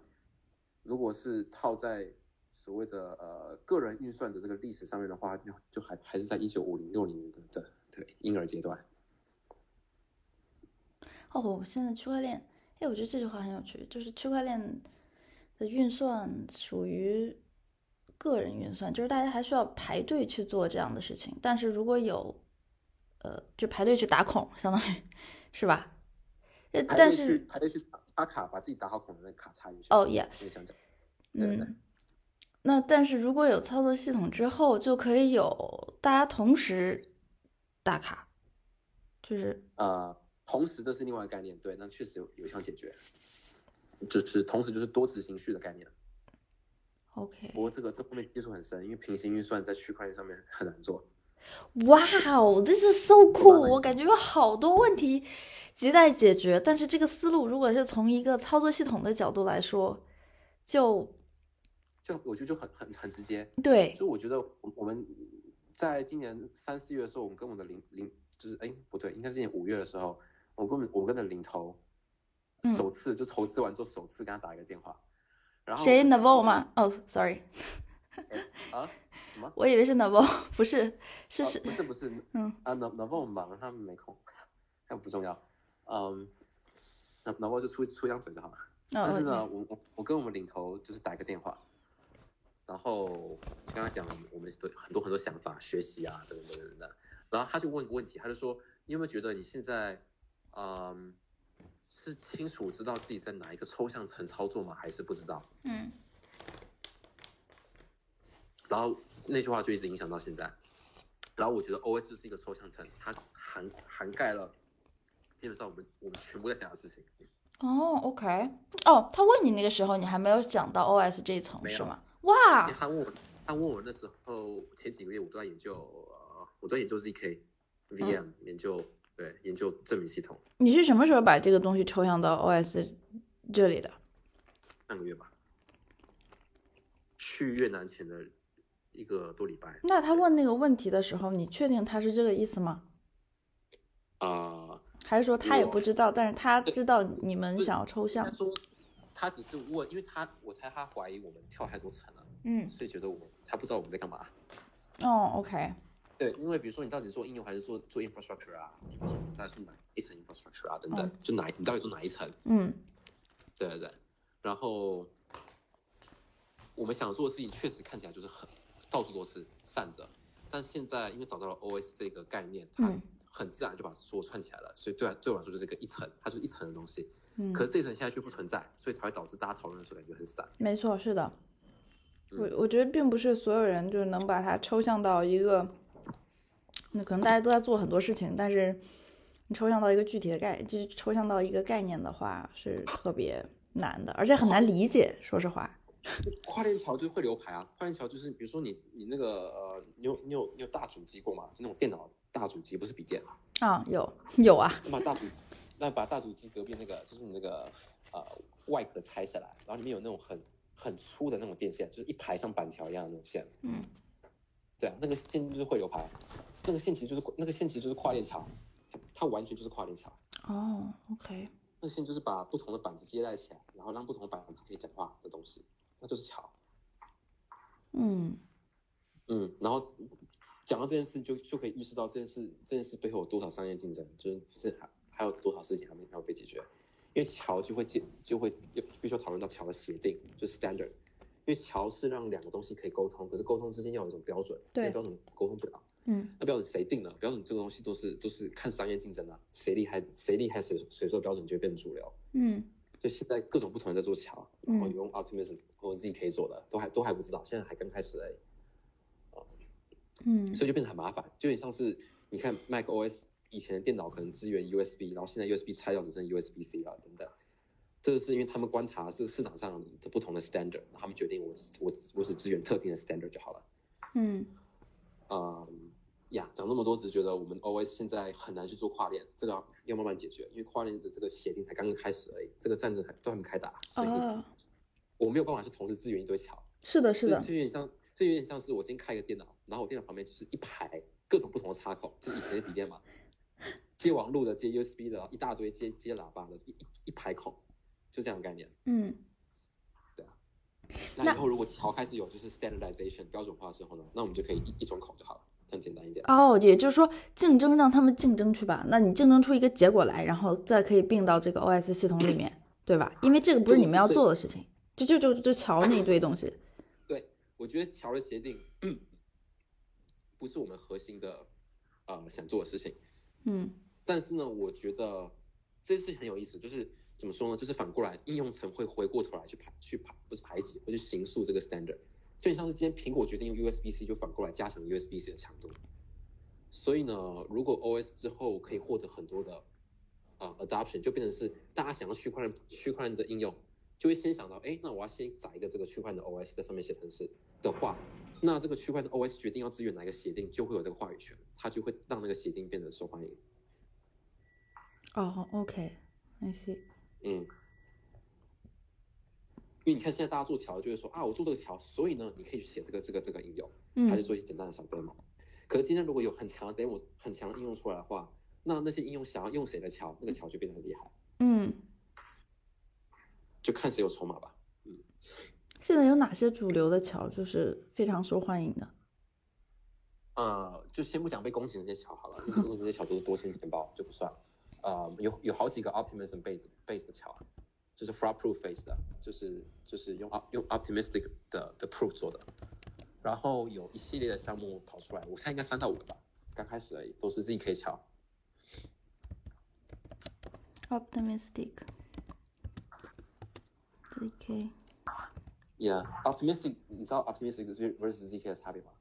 [0.83, 2.09] 如果是套在
[2.49, 8.85] 所谓的呃个人运算的这个历史上面的话，就就还还是在一九五零六零年的的的婴儿阶段。
[11.33, 12.41] 哦，现在区块链
[12.79, 14.81] 哎，我觉得这句话很有趣，就是区块链
[15.57, 17.37] 的运算属于
[18.17, 21.37] 个人运算，就是大家还需要排队去做这样的事情。
[21.41, 22.35] 但是如果有，
[23.19, 25.03] 呃，就排队去打孔，相当于
[25.51, 25.91] 是吧？
[26.71, 27.79] 呃，但是排队去
[28.15, 29.87] 插卡，把自己打好孔的那卡插进去。
[29.91, 30.27] 哦讲，
[31.33, 31.77] 嗯。
[32.63, 37.11] 那但是如果有操作系统之后，就可以有大家同时
[37.83, 38.27] 打卡，
[39.21, 40.15] 就是呃，
[40.47, 42.91] 同时这是另外一个概念，对，那确实有有效解决，
[44.09, 45.87] 就是同时就是多执行序的概念。
[47.15, 51.05] OK，不过这个这方面技术很深，因为平行运算在区块链上面很难做。
[51.85, 53.69] 哇哦，this is so cool！
[53.69, 55.23] 我感觉有好多问题
[55.75, 59.99] 亟待解决，但是这个思路如果是从一个操作系统的角度来说，
[60.65, 61.07] 就。
[62.03, 64.39] 就我觉得就很很很直接，对，就我觉得
[64.75, 65.03] 我们
[65.73, 70.19] 在今年三四月的时候，我们跟我们的领领就是哎不对，应该是今年五月的时候，
[70.53, 71.75] 我跟我跟的领头
[72.77, 74.95] 首次就投资完之后首次跟他打一个电话，
[75.65, 76.71] 然后谁 n a v o 吗？
[76.75, 77.41] 哦，sorry，
[78.71, 78.89] 啊
[79.33, 79.51] 什么？
[79.55, 80.23] 我以为是 n a v o
[80.55, 80.97] 不是
[81.29, 84.15] 是是不是不是嗯啊 n a v o 忙，他们没空，
[84.87, 85.37] 那不重要，
[85.85, 86.27] 嗯
[87.23, 88.57] n a v o 就出出一张嘴就好了，
[88.91, 91.57] 但是呢，我我我跟我们领头就是打一个电话。
[92.67, 96.89] 然后跟他讲我们的很多很多想法、学习啊等等等等。
[97.29, 100.01] 然后他就问个问题，他就说：“你有没有觉得你现在，
[100.57, 101.13] 嗯，
[102.03, 104.75] 是清楚知道自己在哪一个抽象层操作吗？
[104.75, 105.91] 还是不知道？”嗯。
[108.67, 110.51] 然后那句话就一直影响到现在。
[111.35, 114.53] 然后我觉得 OS 就是一个抽象层，它涵涵盖了
[115.37, 117.03] 基本上我们我们全部在想的事情。
[117.59, 118.25] 哦，OK。
[118.85, 122.01] 哦，他问你那个时候，你还没有讲到 OS 这一层是吗？
[122.21, 122.67] 哇！
[122.71, 123.13] 他问我，
[123.45, 127.39] 他问我那时候前几个月我都在研究，呃，我在研究 zk
[127.89, 128.83] VM，研究
[129.15, 130.39] 对研究证明系统。
[130.57, 132.87] 你是什么时候把这个东西抽象到 OS
[133.53, 133.91] 这里的？
[134.87, 135.31] 半个月吧，
[137.17, 138.25] 去越南前的
[138.91, 139.79] 一个多礼拜。
[139.83, 142.83] 那他问那个问题的时候，你确定他是这个意思吗？
[144.19, 144.81] 啊？
[145.05, 148.27] 还是说他也不知道，但是他知道你们想要抽象？
[149.13, 154.25] 他只是问，因为他我猜他怀疑我们跳太多层了，嗯，所以觉得我他不知道我们在干嘛。
[155.01, 155.73] 哦，OK，
[156.17, 162.29] 对，因为比如说你到底做应用还是做做 infrastructure 啊，infrastructure 在是哪一层 infrastructure 啊等等，就哪你到底做哪一层？
[162.45, 162.73] 嗯，
[163.57, 163.91] 对对对。
[164.41, 165.05] 然后
[166.75, 168.47] 我们想做的事情确实看起来就是很
[168.89, 170.07] 到处都是散着，
[170.49, 172.91] 但现在因为找到了 OS 这个概念，它
[173.25, 177.09] 很自然就把所有串起来了，所以对对我来说就是一个一层，它就是一层的东西。
[177.37, 180.47] 嗯可是这层现在却不存在，所以才会导致大家讨论的时候感觉很散。
[180.57, 181.29] 没错，是的。
[182.31, 185.67] 我我觉得并不是所有人就是能把它抽象到一个，
[186.91, 188.77] 那可能大家都在做很多事情，但是
[189.47, 195.15] 你抽象到一个具体的概，就是抽象到一个概念的话是特别难的，而且很难理解。
[195.21, 195.69] 说实话，
[196.47, 197.67] 跨链桥就会留牌啊。
[197.77, 201.45] 跨链桥就是比如说你你那个呃，你有你有你有大主机过吗？
[201.53, 203.21] 就那种电脑大主机，不是笔电
[203.59, 203.83] 啊？
[203.87, 204.71] 有 有啊。
[204.91, 205.25] 把大主
[205.77, 207.69] 那把大主机隔壁那个，就是你那个
[208.13, 208.23] 呃
[208.67, 210.41] 外壳拆下来，然后里面有那种很
[210.73, 213.45] 很粗的那种电线，就是一排像板条一样的那种线。
[213.61, 213.83] 嗯，
[214.85, 216.07] 对啊，那个线就是汇流排，
[216.65, 218.47] 那个线其实就是那个线其实就是跨链桥，
[218.91, 220.15] 它它完全就是跨链桥。
[220.47, 221.49] 哦，OK。
[221.81, 225.65] 那线就是把不同的板子接在起来，然后让不同的板子可以讲话的东西，
[225.99, 226.47] 那就是桥。
[227.93, 228.37] 嗯
[229.27, 229.81] 嗯，然后
[230.63, 234.87] 讲到这件事，就就可以意识到这件事这件事背后有多少商业竞争，就是是还。
[235.17, 236.57] 还有多少事情还没还要被解决？
[237.13, 238.49] 因为桥就会解就会
[238.99, 240.91] 必须要讨论到桥的协定，就是 standard。
[241.45, 245.81] 因为桥是让两个东西可以沟通，可是沟通之间要有一种标准，对标准沟通不了。
[246.05, 247.09] 嗯，那标准谁定的？
[247.19, 252.13] 标准这个东西都是都是看商业竞争啊，谁厉害谁厉害谁谁做标准就会变成主流。
[252.33, 252.63] 嗯，
[252.99, 258.35] 就现在各种不同人在做桥，然后用 Optimism 或者 ZK 做的，都还都还不知道，现在还刚开始而已。
[260.27, 261.95] 嗯，所以就变得很麻烦，就有点像是
[262.29, 263.25] 你看 Mac OS。
[263.51, 267.25] 以前的电脑可能支援 USB，然后现在 USB 拆掉只剩 USB C 了，等等。
[268.05, 273.65] 这个是因为他们观察这个市场上的不同的 standard，他们决定我我我只支援特定的 standard 就好了。
[274.13, 274.45] 嗯，
[275.27, 275.65] 啊
[276.29, 279.53] 呀，讲那么多，只是觉得我们 OS 现在很难去做跨链，这个
[279.85, 284.07] 要慢慢解决，因为跨链的这个协定才刚刚开始而已，这个战争还都还没开打，所以
[285.17, 286.63] 我没有办法去同时支援一堆桥。
[286.83, 287.41] 是的，是的。
[287.41, 293.01] 这有点像，这有点像是我今天开一个电脑，然后我电脑旁边就是一排各种不同的插口，就以前的笔电嘛。
[293.97, 297.55] 接网路的，接 USB 的，一大堆接接喇叭的，一一排孔，
[298.15, 298.69] 就这样的概念。
[298.85, 299.13] 嗯，
[300.15, 300.31] 对啊。
[301.17, 306.25] 那以后如果桥开始有就是 standardization 标准化之后呢，那我们就可以一一种口就好了，这样简单一点。
[306.27, 312.61] 哦，也就是说竞争让他们竞争去吧，那你竞争出一个结果来，然后再可以并到这个 OS 系统里面。
[312.85, 313.11] 对吧？
[313.23, 314.63] 因为这个不是你们要做的事情，
[314.95, 316.53] 就就就就桥那一堆东西。
[317.07, 318.63] 对，我觉得桥的协定
[320.37, 321.47] 不是我们核心的
[322.05, 322.95] 呃想做的事情。
[323.45, 323.73] 嗯
[324.05, 325.31] 但是呢，我觉得
[325.85, 327.55] 这件事情很有意思，就是怎么说呢？
[327.55, 331.99] 就是反过来，应用层会回过头来去排去排，不是排挤，会去形塑这个 standard。
[332.41, 335.71] 就像是今天苹果决定用 USB-C，就反过来加强 USB-C 的强度。
[336.71, 337.13] 所以呢，
[337.51, 339.63] 如果 OS 之后可以获得很多的
[340.39, 343.53] 呃 adoption，就变成是大家想要区块链区块链的应用，
[343.99, 347.29] 就会先想到，哎，那我要先载一个这个区块链的 OS 在上面写程式
[347.61, 347.95] 的话，
[348.41, 353.29] 那这个区块链的 OS 决定要支援哪一个协定，就会有这个话语权，它就会让那个协定变得受欢迎。
[355.13, 356.77] 哦，OK，I see。
[357.21, 357.45] 嗯，
[359.83, 363.69] 因为你看现在大家做桥就会说啊，我做这个桥，所以呢，你可以去写这个这个这个应用，
[364.09, 365.15] 还是嗯做一些简单的小 demo。
[365.67, 368.31] 可是今天如果有很强的 demo、很强的应用出来的话，
[368.63, 371.73] 那那些应用想要用谁的桥，那个桥就变得很厉害，嗯，
[373.61, 374.55] 就看谁有筹码吧。
[374.83, 374.97] 嗯
[375.79, 378.87] 现在有哪些主流的桥就是非常受欢迎的？
[380.33, 384.41] 呃，就先不讲被攻击的那些桥好了，因为攻击的那些桥都是多钱钱包，就不算了。
[384.85, 387.35] 呃，有有好几个 optimism based base 的桥，
[387.95, 392.39] 就是 fraud proof base 的，就是就是用 op 用 optimistic 的的 proof 做的。
[393.23, 396.15] 然后有一系列的项目跑出来，我猜应该三到五个吧，
[396.53, 397.99] 刚开始而已，都是 zk 桥。
[400.89, 401.73] Optimistic。
[404.03, 404.69] ZK。
[405.79, 407.65] Yeah，optimistic，你知道 optimistic
[407.97, 408.91] versus zk 的差别吗？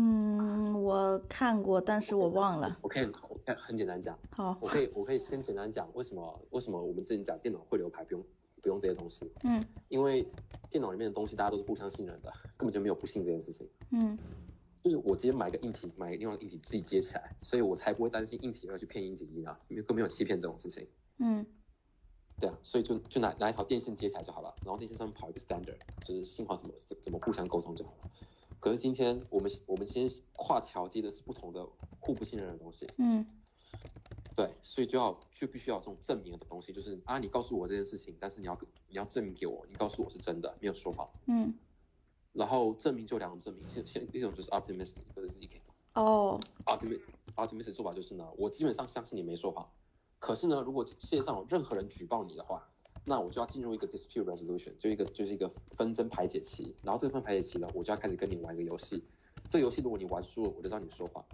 [0.00, 2.76] 嗯，我看过，但是我忘了。
[2.80, 8.24] 我可以我可以很简单讲，好，我可以我可以先简单讲为什么为什么我们之前讲电脑会流排不用
[8.62, 9.28] 不用这些东西。
[9.42, 10.24] 嗯因为
[10.70, 13.68] 电脑里面的东西大家都是互相信任的，根本就没有不信这件事情。
[13.90, 14.16] 嗯
[14.84, 20.86] 就是我直接买个硬体，买另外硬体自己接起来，所以我才不会担心硬体要去骗硬体一啊，因为更没有欺骗这种事情。
[21.18, 21.44] 嗯
[22.38, 28.10] 对啊，所以就就拿拿一条电线接起来就好了，然后电线上面跑一个 standard，就是信号怎么怎怎么互相沟通就好了。
[28.60, 31.66] 可是今天我们我们今天跨桥接的是不同的
[32.00, 33.24] 互不信任的东西，嗯
[34.34, 41.08] 对，所以就要就必须要这种证明的东西，就是啊，你告诉我这件事情，但是你要你要证明给我，你告诉我是真的，没有说谎。
[41.26, 41.54] 嗯。
[42.34, 45.58] 然后证明就两种证明，现现一种就是 optimistic 或者是 zk。
[45.94, 47.00] 哦，optimistic
[47.34, 49.68] optimistic 做法就是呢，我基本上相信你没说谎。
[50.20, 52.70] 可是呢，如果世界上有任何人举报你的话，
[53.04, 56.74] 那我就要进入一个 dispute resolution，就一个就是一个纷争排解期。
[56.82, 59.02] 然后这个纷争排解期呢，我就要开始跟你玩一个游戏。
[59.48, 61.24] 这个游戏如果你玩输了，我就让你说话。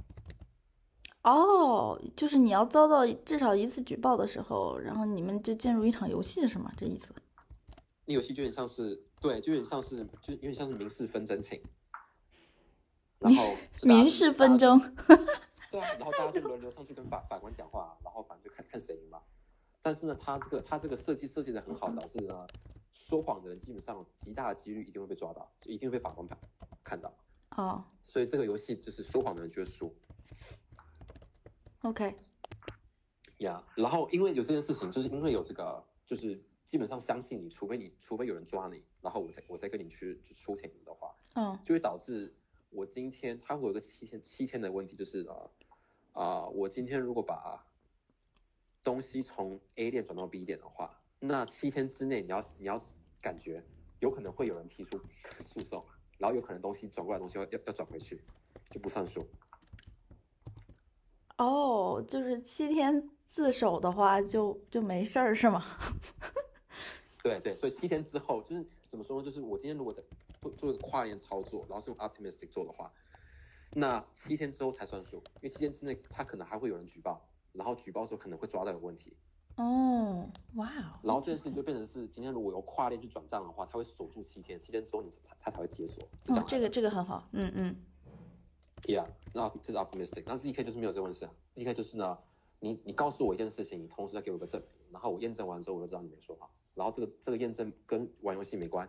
[1.22, 6.70] 哦，就是你要遭到至少一次举报的时候，然后你们就进入一场游戏是吗？
[6.77, 7.14] 这意思？
[8.05, 11.61] 那游戏就有点像是对，就有点像是就有点像是民事纷争庭。
[13.18, 14.79] 然后民事纷争。
[15.72, 19.18] 对啊，然后大家就轮流上去跟法法官讲话，然后反正就看看谁赢嘛。
[19.85, 22.47] 但是呢，他这个他这个设计设计的很好，导致呢
[22.90, 26.38] 说谎的人基本上极大的几率一定会被抓到，一定会被法官判
[26.83, 27.12] 看到。
[27.51, 29.94] 哦所以这个游戏就是说谎的人就会输
[31.83, 32.16] ，OK，
[33.38, 33.62] 呀。
[33.77, 42.35] 然后因为有这件事情，就是因为有这个，就是基本上相信你，除非你除非有人抓你，然后我才我再跟你去去出庭的话，嗯就会导致
[42.70, 45.51] 我今天他会有一个七天七天的问题，就是呃
[46.12, 47.66] 啊、我今天如果把
[48.85, 52.79] 东西从 A 店转到 B 店的话，那七天之内你要你要
[53.23, 53.64] 感觉
[54.01, 55.01] 有可能会有人提出
[55.42, 55.83] 诉讼，
[56.18, 58.23] 然后有可能东西转过来的东西要要要转回去，
[58.70, 59.27] 就不算数。
[61.38, 65.64] 哦，就是七天自首的话就就没事儿是吗？
[67.25, 69.25] 对对，所以七天之后就是怎么说呢？
[69.25, 70.03] 就是我今天如果在
[70.42, 72.92] 做做一个跨链操作，然后是用 optimistic 做的话，
[73.73, 79.17] 那七天之后才算数，因为七天之内他可能还会有人举报，然后举报的时候可能会抓到有问题，
[79.57, 86.03] 哦，哇哦，然后这件事情就变成是今天如果由跨链去转账的话，他会锁住七天，七天之后你他他才会解锁。
[86.23, 87.77] 是这个这个很好，嗯嗯
[88.83, 90.25] Yeah，那这是 optimistic。
[90.27, 91.33] 那 ZK 就是没有这回事啊。
[91.55, 92.19] ZK 就是呢，
[92.61, 96.51] 你你告诉我一件事情，你同时要给我一个证明，然后我验证完之后，我就知道你没说谎。
[96.74, 98.87] 然后这个这个验证跟玩游戏没关，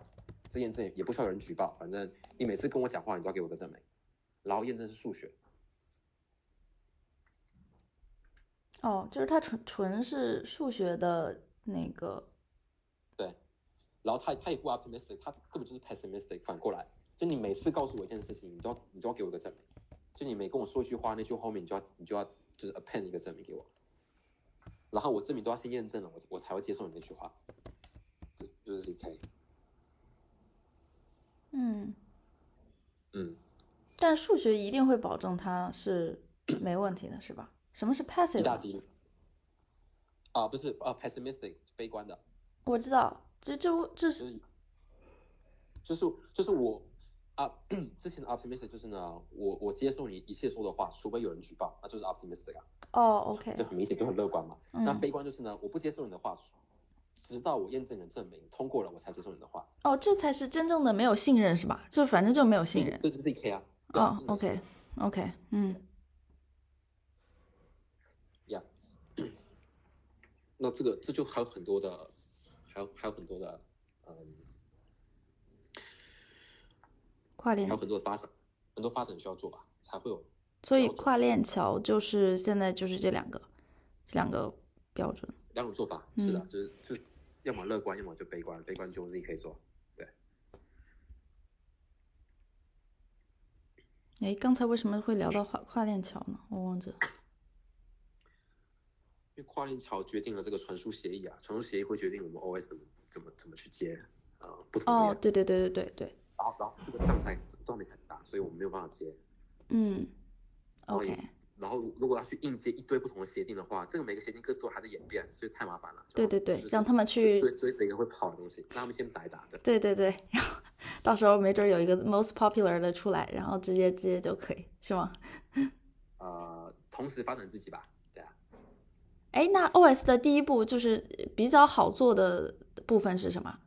[0.49, 3.79] 这验证也不需要有人举报，反正你每次跟我讲话，你都要给我个证明。
[4.41, 5.31] 然后验证是数学，
[8.81, 12.27] 哦，就是他纯纯是数学的那个，
[13.17, 13.33] 对。
[14.03, 16.43] 然后他他也不 optimistic，他根本就是 pessimistic。
[16.43, 19.61] 反过来，就你每次告诉我一件事情，你都要你都要给我一个证明。
[20.15, 22.23] 就你每跟我说一句话，那句后面你就要你就要
[22.55, 23.65] 就是 append 一个证明给我。
[24.91, 27.33] 然后我证明都要先验证了，我我才会接受你那句话。
[28.35, 29.17] 这就是 ZK。
[31.51, 31.95] 嗯，
[33.13, 33.35] 嗯，
[33.97, 36.21] 但数学一定会保证它是
[36.61, 37.51] 没问题的，是吧？
[37.75, 38.81] 什么是 passive？
[40.31, 42.17] 啊，不是啊，pessimistic 悲观的，
[42.63, 44.39] 我知道，这这这就是是
[45.83, 46.81] 就是就是我
[47.35, 47.53] 啊，
[47.99, 52.63] 之前的 optimistic 就是呢，我我接受你一切说的话，除非有人举报，那就是 optimistic 啊，
[52.93, 54.55] 哦，OK，这很明显就很乐观嘛。
[54.71, 56.37] 那嗯，悲观就是呢，我不接受你的话，
[57.21, 59.67] 直到我验证人证明通过了，我才接受你的话。
[59.83, 61.85] 哦，这才是真正的没有信任是吧？
[61.89, 62.97] 就反正就没有信任。
[63.01, 63.63] 这就是 ZK 啊。
[63.93, 64.59] 对啊哦，OK
[64.97, 65.75] OK，嗯，
[68.47, 68.61] 呀，
[70.57, 72.09] 那这个这就还有很多的，
[72.67, 73.61] 还有还有很多的，
[74.07, 74.15] 嗯，
[77.35, 78.29] 跨链还有，很多的发展，
[78.75, 80.23] 很多发展需要做吧，才会有。
[80.63, 83.41] 所以跨链桥就是现在就是这两个，
[84.05, 84.53] 这两个
[84.93, 85.31] 标准。
[85.53, 87.01] 两种做法，是的，嗯就是就是
[87.43, 89.59] 要么乐观，要么就悲观，悲观就用 ZK 做。
[94.21, 96.39] 哎，刚才为什么会聊到跨跨链桥呢？
[96.49, 96.97] 我忘记了。
[99.35, 104.01] 因为跨链桥决定了这个传输协议啊，传输协议会决定我们 OS 怎么怎么怎么去接，
[104.39, 106.07] 呃，不同的哦，链，对对对对对对，
[106.37, 109.13] 然后然后这个障碍都没很大，所以我们没有办法接。
[109.67, 110.07] 嗯
[110.85, 111.17] ，OK，
[111.57, 116.05] 然后如果要去硬接一堆不同的协定的话，这个每个协定各自都还在演变，所以太麻烦了。
[116.13, 119.57] 对对对让他们去追追着一个会跑的东西，让他们先打一打的。
[119.57, 120.61] 对对对，然后
[121.03, 125.11] 到时候没准有一个 most popular 的出来，然后直接接就可以，是吗？
[126.19, 127.89] 呃，同时发展自己吧。
[129.35, 130.97] 哎，那 OS 的第一步就是
[131.35, 132.55] 比较好做的
[132.85, 133.59] 部分是什么？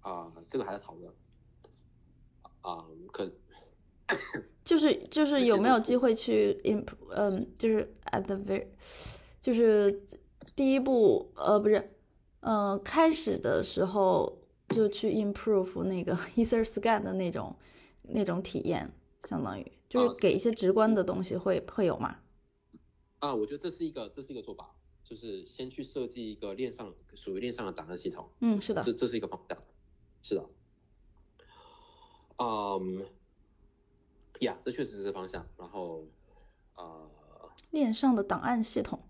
[0.00, 1.08] 啊、这个还在讨论。
[2.62, 3.30] 啊、可
[4.64, 8.66] 就是就是有没有机会去 imp，嗯，就是 at the very，
[9.40, 10.02] 就是
[10.56, 11.92] 第一步，呃，不是，
[12.40, 14.36] 呃，开始的时候
[14.70, 17.54] 就去 improve 那个 EtherScan 的那种
[18.02, 18.92] 那种体验，
[19.22, 22.16] 相当于就是啊给一些直观的东西会会有吗？
[23.22, 28.28] 啊，我觉得这是一个这是一个做法，就是先去设计一个链上属于链上的档案系统。
[28.40, 29.56] 嗯，是的这，这是一个方向，
[30.22, 30.44] 是的。
[32.38, 33.06] 嗯，
[34.40, 35.46] 呀，这确实是方向。
[35.56, 36.04] 然后，
[36.74, 37.08] 呃，
[37.70, 39.00] 链上的档案系统，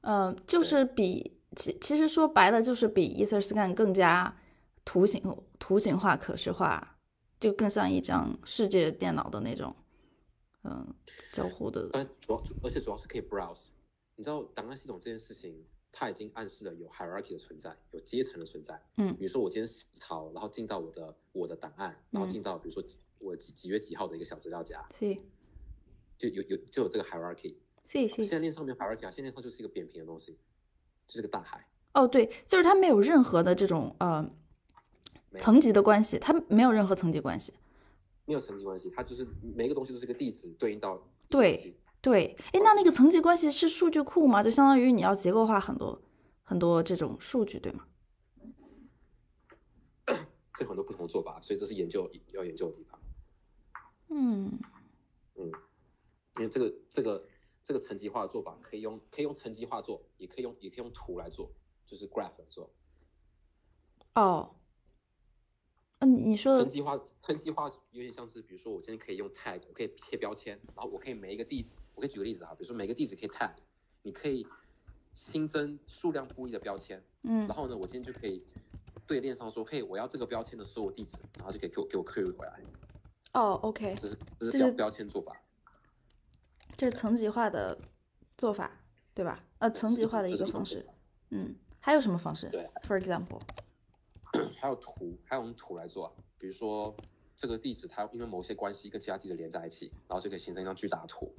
[0.00, 4.38] 呃，就是比其其实说白了就是比 EtherScan 更加
[4.86, 5.22] 图形
[5.58, 6.96] 图形化、可视化，
[7.38, 9.76] 就更像一张世界电脑的那种，
[10.64, 10.94] 嗯、
[11.32, 11.88] 交互的。
[11.92, 13.68] 而主要而且主要是可以 browse。
[14.16, 18.80] 你知道档案系统这件事情，它已经暗示了有 hierarchy 的存在，有阶层的存在。
[18.96, 22.82] 嗯比如说我今天洗槽，然后进到我的我的档案，然后嗯进到比如说
[23.18, 25.16] 我几几月几号的一个小资料夹，是
[26.18, 27.54] 就有有就有这个 hierarchy。
[27.84, 30.36] 是现是，在链上没有 hierarchy 啊，现在链上就是一个扁平的东西，
[31.06, 31.66] 就是个大海。
[31.94, 34.28] 哦，对，就是它没有任何的这种呃
[35.38, 37.54] 层级的关系，它没有任何层级关系。
[38.28, 39.26] 没有层级关系，它就是
[39.56, 44.42] 每一个东西都是一个地址对应到对对，哎，那那个层级关系是数据库吗？
[44.42, 46.00] 就相当于你要结构化很多
[46.42, 47.86] 很多这种数据，对吗？
[50.54, 53.00] 这有很多不同的做法，所以这是研究要研究的地方。
[54.10, 54.58] 嗯
[56.36, 57.26] 因为这个这个
[57.62, 61.50] 这个层级化的做法可以用可以用层级化做，也可以用也可以用图来做，
[61.86, 62.70] 就是 graph 来做。
[64.14, 64.54] 哦，
[66.00, 73.50] 嗯、你你说的层级化层级化有点像是，比如说我今天可以用 tag，我可以贴标签，然后我可以每一个地，我可以举个例子啊，比如说每个地址可以 tag，
[74.02, 74.46] 你可以
[75.12, 78.44] 新增数量不一的标签，嗯然后呢，我今天就可以
[79.06, 82.60] 对链上说，嘿，我要这个标签的所有地址，然后就可以给我给我 query 回来，
[83.32, 85.40] 哦，OK，这是这是标标签做法。
[86.76, 87.76] 这是层级化的
[88.36, 88.70] 做法，
[89.12, 89.44] 对吧？
[89.58, 90.86] 呃，层级化的一个方式。
[91.30, 92.48] 嗯，还有什么方式？
[92.50, 93.40] 对，For example，
[94.60, 96.94] 还有图，还有用图来做啊，比如说
[97.34, 101.34] 这个地址它因为某些关系跟其他地址连在一起，然后就可以形成一张巨大的图。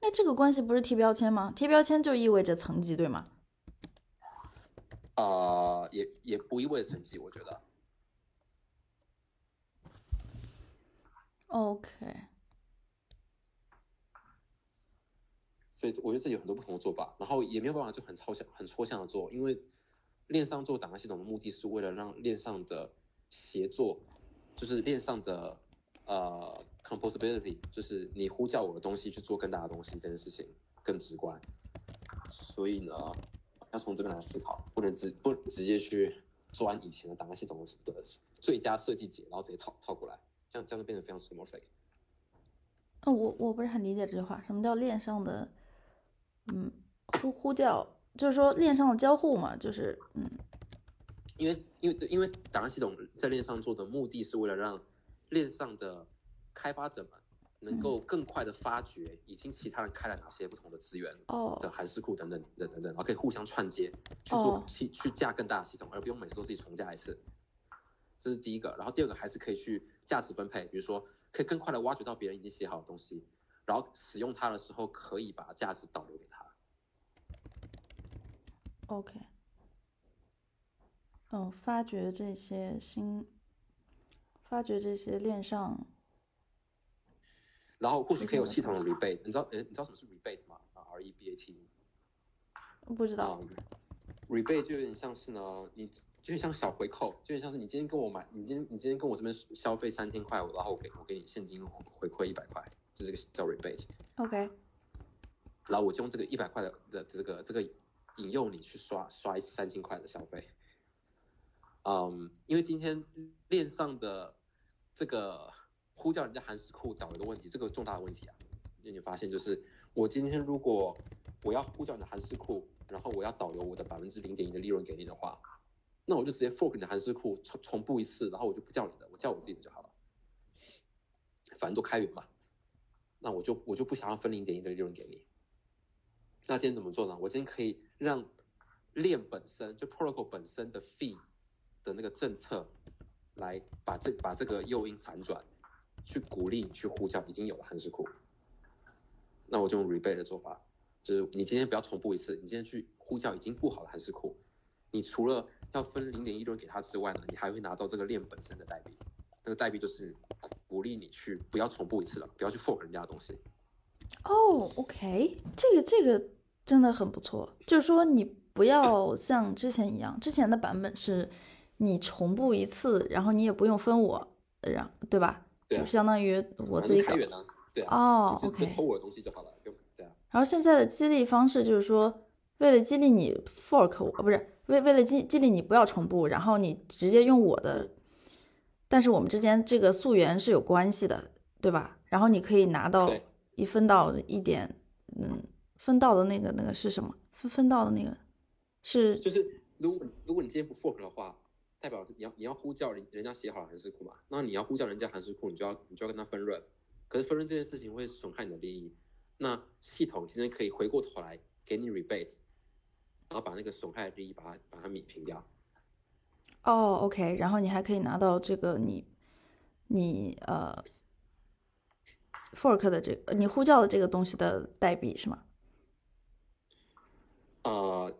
[0.00, 1.52] 那这个关系不是贴标签吗？
[1.54, 3.28] 贴标签就意味着层级，对吗？
[5.16, 7.60] 呃，也也不意味着层级，我觉得。
[11.48, 11.90] OK，
[15.70, 19.60] 所以我觉得这里有很多不同的做法，然后也没有办法就很抽象、很抽象的做，因为
[20.28, 22.90] 链上做档案系统的目的是为了让链上的
[23.28, 24.00] 协作，
[24.56, 25.58] 就是链上的
[26.04, 30.46] 呃 composability，就是你呼叫我的东西去做更大的东西这件事情
[30.82, 31.40] 更直观。
[32.30, 32.94] 所以呢，
[33.72, 36.22] 要从这边来思考，不能直不直接去
[36.52, 38.02] 钻以前的档案系统的
[38.40, 40.18] 最佳设计解，然后直接套套过来，
[40.50, 41.62] 这样这样就变得非常 schemorphic。
[43.02, 45.48] 呃，我我不是很理解这句话，什么叫链上的，
[46.52, 46.70] 嗯，
[47.06, 47.86] 呼呼叫，
[48.18, 50.28] 就是说链上的交互嘛，就是嗯
[51.36, 54.78] 因为因为对因为档案系统在链上做的目的是为了让
[55.28, 56.04] 链上的
[56.52, 57.12] 开发者们
[57.60, 63.88] 能够更快的发掘已经其他人开了哪些不同的资源哦的函数库等等等等等，然后可以互相串接
[64.24, 67.16] 去做哦去去架更大的系统，而不用每次都自己重架一次。
[68.18, 71.00] 这是第一个，然后第二个还是可以去价值分配，比如说
[71.30, 73.24] 可以更快的挖掘到别人已经写好的东西，
[73.64, 76.44] 然后使用它的时候可以把价值导流给他。
[78.88, 79.20] OK，
[81.30, 83.26] 嗯，发掘这些新，
[84.42, 85.86] 发掘这些链上，
[87.78, 90.58] 然后或许可以有系统的 rebate，你知道，呃，你知道什么是 rebate 吗？
[90.72, 91.68] 啊，R E B A T。
[92.96, 93.48] 不知道，嗯
[94.30, 102.64] ，rebate 就有点像是呢，你就有点像小回扣，就有点像是你今天跟我买，你今天你今天跟我这边消费三千块，然后我给我给你现金回馈一百块，
[102.94, 103.84] 就这是个叫 rebate。
[104.16, 104.50] OK，
[105.66, 107.62] 然后我就用这个一百块的的这个这个
[108.18, 110.48] 引诱你去刷刷一次三千块的消费。
[111.84, 113.02] 嗯，因为今天
[113.48, 114.34] 链上的
[114.94, 115.50] 这个
[115.94, 118.34] 呼叫人家韩式库导流的问题，这个重大的问题啊，
[118.82, 119.64] 就你发现就是
[119.94, 120.96] 我今天如果
[121.44, 125.40] 我要呼叫你的韩式库，然后我要导流我的百分之零点一的利润给你的话，
[126.04, 129.90] 那我就直接 fork 你的韩式库重重布一次，然后我就不叫你的，我叫我自己的就好了，
[131.56, 132.26] 反正都开源嘛。
[133.20, 135.24] 那我就我就不想要分零点一的利润给你。
[136.50, 137.14] 那今天怎么做呢？
[137.20, 138.24] 我今天可以让
[138.94, 141.18] 链本身就 protocol 本身的 fee
[141.84, 142.66] 的那个政策，
[143.34, 145.44] 来把这把这个诱因反转，
[146.06, 148.08] 去鼓励你去呼叫已经有的韩式库。
[149.46, 150.58] 那我就用 rebate 的做法，
[151.02, 154.34] 就是你今天不要重复一次，你今天去呼叫已经布好的韩式库，
[154.90, 158.90] 你除了要分零点一利润给他之外呢，你还会拿到这个链本身的代币。
[159.44, 160.14] 这个代币就是
[160.66, 163.36] 鼓励你去不要重复一次了，不要去 fork 人家的东西。
[164.24, 166.28] 哦，OK，这个这个
[166.68, 171.26] 真的很不错，就是说你不要像之前一样，之前的版本是
[171.78, 174.28] 你重布一次，然后你也不用分我，
[174.60, 175.46] 然对吧？
[175.66, 177.16] 对啊就相当于我自己搞
[177.72, 178.74] 对啊，哦就就，OK。
[178.74, 180.10] 偷我的东西就好了，对啊。
[180.28, 182.26] 然后现在的激励方式就是说，
[182.58, 187.88] 为了激励你 fork 我，呃不是为为了激激励你不要重布，然后你直接用我的，
[188.88, 191.30] 但是我们之间这个溯源是有关系的，
[191.62, 191.96] 对吧？
[192.04, 193.10] 然后你可以拿到
[193.54, 194.76] 一分到一点，
[195.16, 195.42] 嗯，
[195.78, 197.16] 分到的那个那个是什么？
[197.32, 198.14] 分分到的那个
[198.82, 201.38] 是就是如果如果你今天不 fork 的话，
[201.78, 206.60] 代表你要你要呼叫人人家写好的韩式库嘛，那你要呼叫人家函数库，你就要你就要跟他分润，
[207.06, 208.92] 可是分润这件事情会损害你的利益，
[209.36, 212.34] 那系统今天可以回过头来给你 rebate，
[213.28, 215.46] 然后把那个损害的利益把它把它米平掉。
[216.64, 219.06] 哦，OK，然后你还可以拿到这个你
[219.86, 220.74] 你呃
[222.54, 225.44] fork 的这个你呼叫的这个东西的代币是吗？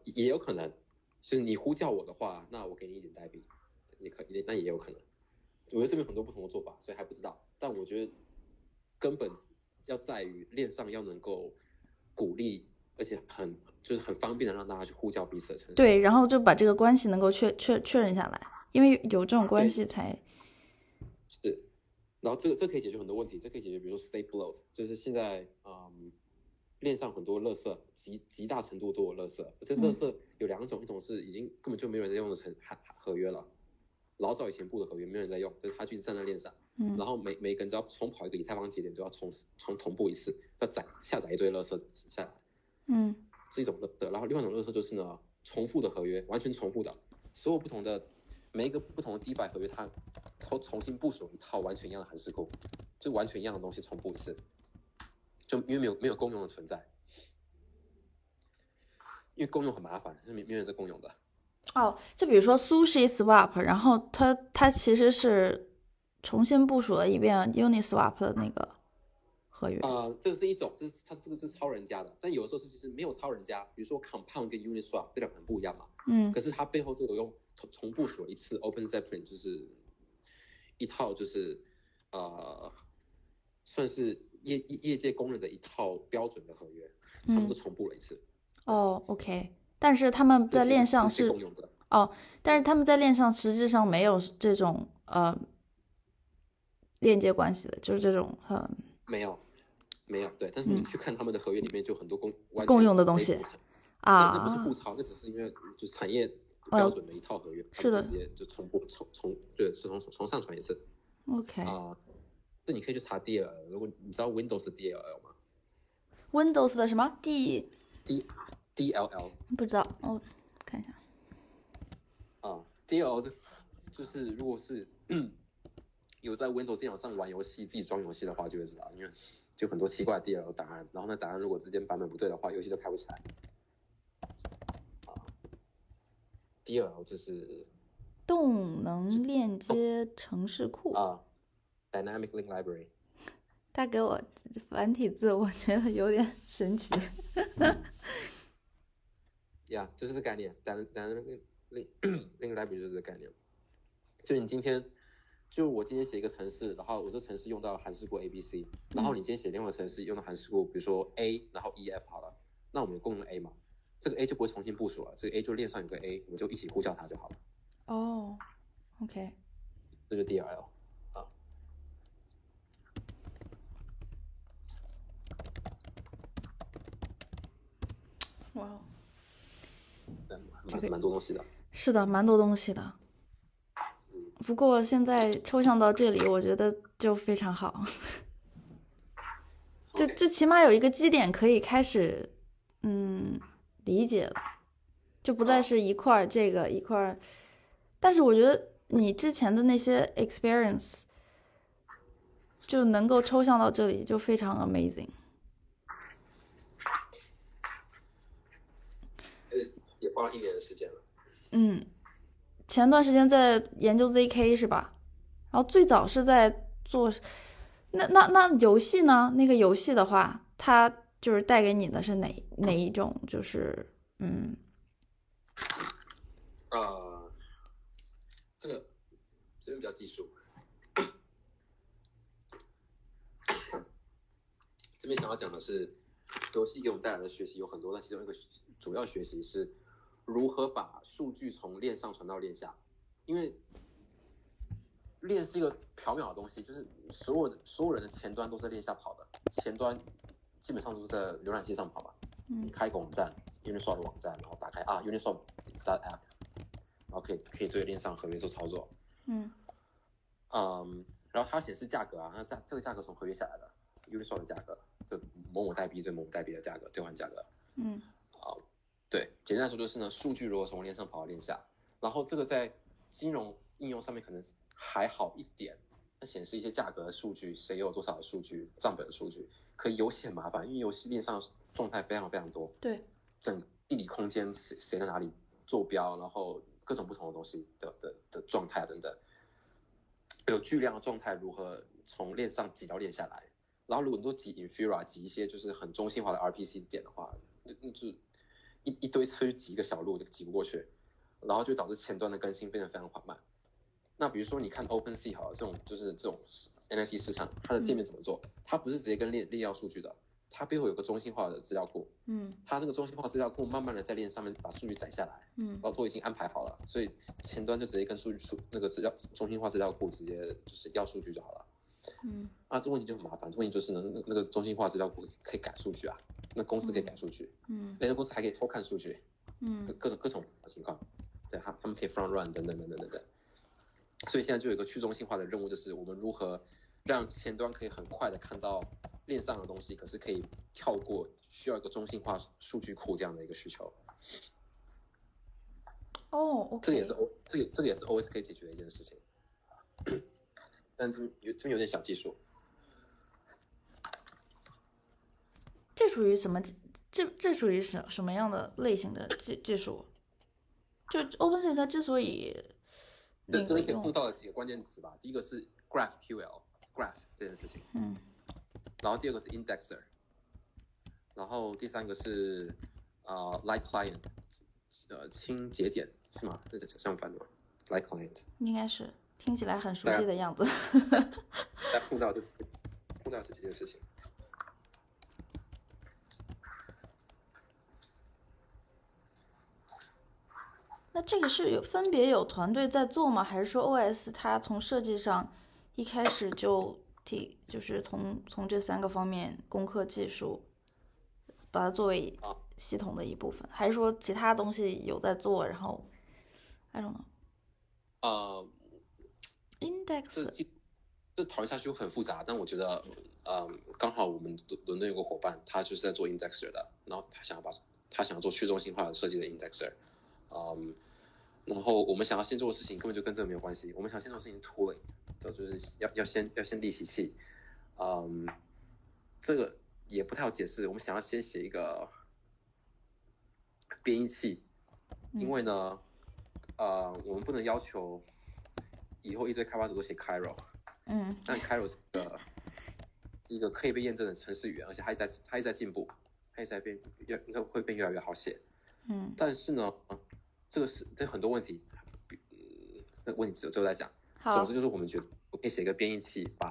[0.08, 0.70] 呃，也有可能，
[1.22, 3.44] 就是你呼叫我的话，那我给你一点代币，
[3.98, 5.00] 也可以，那也有可能。
[5.66, 7.38] 我觉得这边很多不同的做法，所以还不知道。
[7.58, 8.12] 但我觉得
[8.98, 9.30] 根本
[9.86, 11.54] 要在于链上要能够
[12.14, 15.74] 鼓励，而且很就是很方便的让大家去呼叫彼此的城市。
[15.74, 20.18] 对，然后就把这个关系能够确确确认下来，因为有这种关系才
[21.26, 21.64] 是，
[22.20, 26.10] 然后这个这可以解决很多问题，这可以解决，比如说 state bloat，就是现在嗯
[26.80, 33.46] 链上很多垃圾，极极大程度都有垃圾，这个垃圾有两种，一种是已经根本就没有人在用的成合合约了，
[34.18, 36.96] 老早以前布的合约没有人在用，但是它就一直站在链上，嗯。
[36.96, 42.34] 然后每每个人只要重跑一个以太坊节点，都要重重同步一次，要载下载一堆垃圾下来，
[42.86, 43.14] 嗯。
[43.50, 44.10] 是一种垃圾。
[44.12, 46.94] 然后另外一种垃圾就是呢，重复的合约，完全重复的，
[47.32, 48.06] 所有不同的
[48.52, 49.90] 每一个不同的 DeFi 合约，它
[50.50, 52.46] 都重新部署一套完全一样的函数库，
[53.00, 54.36] 就完全一样的东西重复一次，
[55.48, 56.86] 就因为没有没有共用的存在，
[59.34, 61.10] 因为共用很麻烦，是没没有人在共用的。
[61.74, 65.70] 哦，就比如说 Sushi Swap，然后它它其实是
[66.22, 68.76] 重新部署了一遍 Uniswap 的那个
[69.48, 69.78] 合约。
[69.80, 79.66] 呃，这个是一种，这是它这个是抄人家的，但有的时候是其实没有抄人家，比如说 Compound 跟 Uniswap 这两个很不一样嘛，嗯可是它背后都有用重重部署了一次 Open Zeppelin，就是
[80.76, 81.62] 一套就是
[82.12, 82.72] 呃，
[83.64, 86.90] 算是业业业界公认的一套标准的合约，
[87.26, 88.20] 他们嗯都，重布了一次。
[88.64, 92.10] 哦，OK，但是他们在链上是是共用的，哦，
[92.42, 95.36] 但是他们在链上实质上没有这种呃
[97.00, 98.68] 链接关系的，就是这种呃
[99.06, 99.38] 没有
[100.06, 103.32] 没有对，但是你去看他们的合约里面就很多共嗯共用的东西。
[103.32, 103.58] 没组成
[104.02, 106.30] 那那不是啊互抄，那只是因为就是产业
[106.70, 108.02] 标准的一套合约，他是的。
[108.02, 110.78] 直接就重播重重对，是从从上传一次
[111.26, 111.62] ，OK。
[111.62, 111.96] 啊。
[112.68, 115.30] 这你可以去查 DLL，如果你知道 Windows 的 DLL 吗
[116.32, 118.26] Windows 的什么 D？D
[118.76, 120.20] DLL 不知道，我
[120.66, 120.92] 看一下。
[122.42, 123.32] 啊，DLL 就
[123.94, 124.86] 就是如果是
[126.20, 129.10] 有在 Windows 电脑上玩游戏，自己装游戏的话就会知道，因为
[129.56, 133.14] 就很多奇怪的 DLL 档案，然后那档案如果之间版本不对的话，游戏就开不起来。
[135.06, 135.16] 啊
[136.66, 137.66] ，DLL 就是
[138.26, 140.92] 动能链接城市库。
[140.92, 141.24] 啊
[142.02, 142.88] ，Dynamic Link Library。
[143.72, 144.20] 他给我
[144.68, 146.92] 繁体字，我觉得有点神奇。
[149.68, 151.40] 呀，就是这概念，Dynamic
[151.70, 151.88] Link
[152.40, 153.30] Link Library 就是这概念。
[154.24, 154.84] 就你今天，
[155.48, 162.36] 就我今天写一个程式，然后我这程式用到了函数库 A B C，然后你今天写另外一个程式用到函数库，比如说 A，然后 E F 好了，
[162.72, 163.52] 那我们共用 A 嘛，
[164.00, 167.36] 这个 A 就不会重新部署了，这个 A 就链上有个 A，我们就一起呼叫它就好了。
[167.86, 168.36] 哦
[169.00, 169.32] ，OK，
[170.10, 170.64] 这就 DLL
[171.12, 171.24] 啊。
[178.58, 178.80] 哇哦，
[180.28, 181.44] 蛮这个蛮蛮多东西的。
[181.70, 182.92] 是的，蛮多东西的。
[184.44, 187.84] 不过现在抽象到这里，我觉得就非常好，
[189.94, 192.32] 就就起码有一个基点可以开始，
[192.82, 193.40] 嗯，
[193.84, 194.34] 理解了，
[195.22, 197.18] 就不再是一块儿这个一块儿。
[198.00, 201.02] 但是我觉得你之前的那些 experience
[202.66, 205.08] 就能够抽象到这里，就非常 amazing。
[209.50, 209.58] 呃，
[209.98, 211.02] 也花了一年的时间了。
[211.52, 211.86] 嗯，
[212.66, 214.92] 前段时间在研究 ZK 是吧？
[215.52, 217.12] 然后最早是在做，
[217.92, 219.32] 那那那游戏呢？
[219.36, 223.14] 那个游戏的话，它就是带给你的是哪哪一种？
[223.28, 224.56] 就是嗯
[226.70, 227.32] 呃，
[228.58, 228.84] 这个
[229.60, 230.28] 这个比较技术，
[234.98, 235.96] 这边想要讲的是，
[236.54, 238.34] 游戏给我们带来的学习有很多，但其中一个
[238.78, 239.72] 主要学习是
[240.28, 242.74] 如何把数据从链上传到链下，
[243.24, 243.58] 因为
[245.20, 249.26] 链是一个缥缈的东西，就是所有的所有人的前端都是在链下跑的，
[249.62, 249.98] 前端
[250.60, 252.14] 基本上都是在浏览器上跑吧。
[252.48, 255.38] 嗯你开一个网站，Uniswap 的网站，然后打开啊 Uniswap
[255.84, 258.86] app，然后可以可以对链上合约做操作。
[259.24, 259.50] 嗯
[260.50, 263.70] 嗯，然后它显示价格啊，那价这个价格从合约下来的
[264.10, 265.18] ，Uniswap 的价格，这
[265.52, 267.46] 某某代币对某某代币的价格兑换价格。
[267.76, 268.17] 嗯啊，
[269.10, 271.58] 对，简单来说就是呢，数据如果从链上跑到链下，
[272.00, 272.72] 然后这个在
[273.10, 274.42] 金融应用上面可能
[274.74, 275.76] 还好一点，
[276.20, 281.42] 那显示一些价格的数据，谁有多少的数据，账本的数据，可游戏很麻烦，因为游戏链上
[281.74, 283.02] 状态非常非常多，对，
[283.40, 285.32] 整地理空间谁谁在哪里
[285.66, 289.16] 坐标，然后各种不同的东西的的的状态等等，
[290.48, 293.42] 有巨量的状态如何从链上挤到链下来，
[293.86, 297.34] 然后如果你都挤 Infura 挤一些就是很中心化的 RPC 点的话，
[297.64, 298.12] 那那就
[298.84, 300.86] 一一堆车去挤一个小路就挤不过去，
[301.40, 303.36] 然后就导致前端的更新变得非常缓慢。
[304.16, 306.40] 那比如说你看 OpenSea 好了，这种就是这种
[306.88, 308.40] NFT 市场，它的界面怎么做？
[308.64, 310.16] 它不是直接跟链链要数据的，
[310.50, 317.08] 它背后有个中心化的资料库，嗯它那个中心化资料库慢慢的在链上面把数据载下来，嗯然后都已经安排好了，所以
[317.44, 321.64] 前端就直接跟数据数那个资料中心化资料库直接就是要数据就好了。
[322.24, 326.16] 嗯啊，这问题就很麻烦，这问题就是呢，那那个中心化资料库可以改数据啊，
[326.58, 329.22] 那公司可以改数据，嗯那个公司还可以偷看数据，
[329.60, 330.98] 嗯各种各种情况，
[331.48, 333.22] 对，他他们可以 front run 等等等等等等。
[334.28, 336.60] 所以现在就有一个去中心化的任务，就是我们如何
[337.04, 338.82] 让前端可以很快的看到
[339.26, 343.92] 链上的东西，可是可以跳过需要一个中心化数据库这样的一个需求。
[346.30, 349.16] 哦这个也是 O 这个这个也是 OS 可以解决的一件事情，
[350.96, 352.36] 但这有这边有点小技术。
[355.98, 356.62] 这属于什么？
[357.10, 360.06] 这这属于什什么样的类型的技技术？
[361.10, 362.54] 就 OpenSea 它之所以
[363.50, 368.14] 这这那个用边可以碰到的几个关键词吧，第一个是 GraphQL，Graph 这件事情，嗯
[369.02, 369.98] 然后第二个是 Indexer，
[371.34, 372.72] 然后第三个是
[373.24, 373.34] 呃
[373.64, 374.22] Light Client，
[375.08, 376.62] 呃清节点是吗？
[376.68, 377.46] 这是相反的吗
[377.88, 380.64] ？Light Client，应该是听起来很熟悉的样子。
[382.08, 382.50] 碰到就是
[383.24, 384.00] 碰到这几件事情。
[391.18, 393.42] 那这个是有分别有团队在做吗？
[393.42, 395.52] 还是说 OS 它从设计上
[395.96, 400.62] 一开始就提，就是从从这三个方面攻克技术，
[401.72, 403.68] 把它作为啊系统的一部分？
[403.68, 405.66] 还是说其他东西有在做？
[405.66, 406.00] 然后
[406.92, 407.12] I don't
[408.22, 408.68] know
[409.80, 410.64] index 这
[411.34, 413.02] 这讨论下去就很复杂，但我觉得，
[413.44, 417.72] 嗯，刚好我们伦伦敦有个伙伴，他就是在做 indexer 的，然后他想要把
[418.08, 419.92] 他想要做去中心化的设计的 indexer，
[420.54, 420.94] 嗯，
[421.68, 425.00] 然后我们想要先做的事情根本就跟这个没有关系，我们想先做的事情 tooling，
[425.40, 427.34] 的就是要要先要先立习气，
[427.96, 428.46] 嗯，
[429.40, 429.76] 这个
[430.08, 430.86] 也不太好解释。
[430.86, 432.10] 我们想要先写一个
[434.02, 434.62] 编译器，
[435.32, 436.00] 因为呢，
[436.76, 438.22] 呃，我们不能要求
[439.22, 440.56] 以后一堆开发者都写 Cairo，
[441.04, 442.40] 嗯但 Cairo 是个
[443.48, 446.08] 一个可以被验证的程式语言，而且它一直在它一直在进步，
[446.54, 448.60] 它一直在变，越应该会变越来越好写。
[449.10, 449.92] 嗯但是呢，
[450.68, 451.82] 这个是这很多问题，
[452.26, 452.56] 比呃，
[453.24, 454.10] 这个问题之后之后再讲。
[454.40, 456.68] 好总之就是我们觉得我可以写一个编译器，把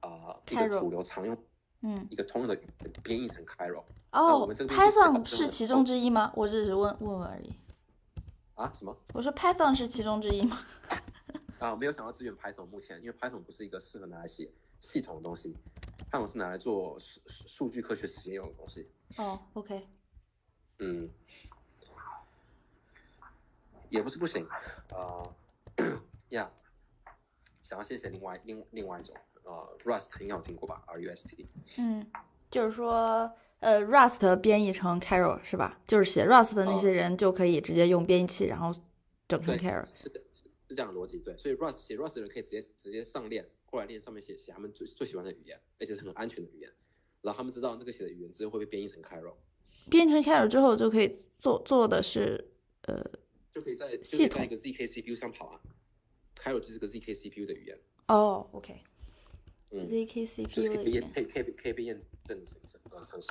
[0.00, 1.36] 啊、呃、一个主流常用
[1.80, 2.54] 嗯一个通用的
[3.02, 3.82] 编译成 Cairo
[4.12, 6.32] 那我哦们这个，Python 是是其中之一吗？
[6.36, 7.54] 我只是问问问而已。
[8.54, 10.58] 啊什么我说 Python 是其中之一吗？
[11.60, 15.56] 啊没有想到支援 Python，目前因为 Python 不是一个适合拿来写系统的东西
[16.10, 18.86] ，Python 是拿来做数数数据科学实验用的东西。
[19.16, 19.88] 哦，OK，
[20.80, 21.08] 嗯，
[23.90, 24.46] 也不是不行，
[24.90, 25.34] 啊、
[26.30, 26.50] 呀，
[27.62, 31.46] 想要先写另外另另外一种，呃，Rust 应该有听过吧？R-U-S-T，
[31.78, 32.10] 嗯，
[32.50, 35.80] 就是说，呃，Rust 编译成 Cairo 是吧？
[35.86, 38.74] 就是写 Rust 的那些人就可以直接用编译器，然后
[39.26, 39.84] 整成，Cairo。
[39.94, 46.70] 是的，是是这样的逻辑，对，所以 Rust 写 Rust 的人可以直接直接上链过来链上面写写他们最最喜欢的语言，而且是很安全的语言，
[47.22, 49.34] 然后他们知道这个写的语言之后会被编译成 Cairo，
[49.90, 53.04] 编译成 Cairo 之后就可以做做的是，呃，
[53.52, 54.44] 就可以在系统。
[54.44, 55.60] 一个 zk CPU 上跑啊
[56.36, 57.78] ，Cairo 就是个 zk CPU 的语言，
[58.08, 58.80] 哦，OK，
[59.70, 61.12] 嗯，ZK 就是 CPU 可以验的语言。
[61.14, 62.56] 可以可以可以被验证成
[62.90, 63.28] 呃程式。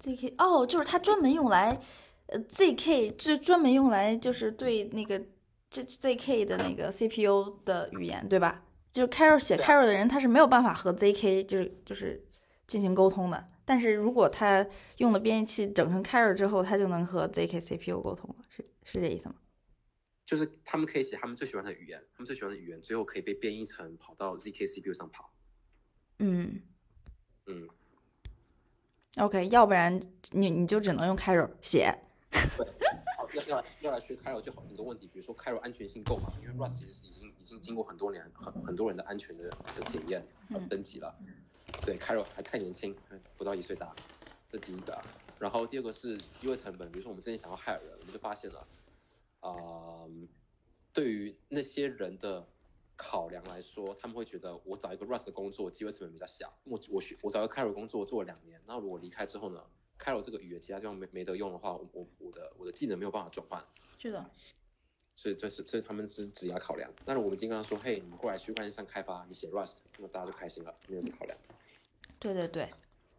[0.00, 1.80] ，ZK 哦，就是它专门用来，
[2.26, 5.22] 呃，ZK 就专门用来就是对那个
[5.70, 8.64] 这 ZK 的那个 CPU 的语言，对吧？
[8.92, 9.68] 就是 Cairo 写对啊。
[9.68, 12.22] Cairo 的人，他是没有办法和 ZK 就是就是
[12.70, 13.48] 进行沟通的。
[13.64, 14.64] 但是如果他
[14.98, 19.34] 用了编译器整成 Cairo 之后，他就能和 ZK CPU 沟通了，是是这意思吗？
[20.24, 25.32] 就是他们可以写他们最喜欢的语言，他们最喜欢的语言最后可以被编译成跑到 zk CPU 上跑。
[26.20, 26.62] 嗯
[27.46, 27.68] 嗯
[29.16, 30.00] ，，OK，要不然
[30.30, 31.92] 你你就只能用 Cairo 写。
[33.34, 36.32] 要要来要来学 Cairo 就好很多问题，比如说 Cairo 安全性够吗？
[36.42, 40.20] 因为 Rust 其实是已经已经经过很多年很很多人的安全的的检验
[40.52, 41.16] 和嗯登记了。
[41.84, 42.96] 对，Cairo 还太年轻，
[43.36, 43.94] 不到一岁大，
[44.50, 45.02] 这第一个啊。
[45.38, 48.66] 然后第二个是机会成本，比如说我们之前想要害人，我们就发现了，
[49.40, 50.06] 啊、
[50.92, 52.46] 对于那些人的
[52.94, 56.52] 考量来说，他们会觉得我找一个 Rust 的工作机会成本比较小。
[56.64, 59.64] 我我学我找一个 Cairo 工作做了两年，然后如果离开之后呢
[59.98, 63.64] ，Cairo 这个语言其他地方没没得用的话，我我我的我的技能没有办法转换，
[63.98, 64.30] 是的，
[65.14, 66.92] 所以这是这是他们是职业考量。
[67.06, 71.38] 但是我们经常说，嘿，你过来区块链上开发，你写 Rust，那么大家就开心了，没有这考量。
[72.20, 72.70] 对对对，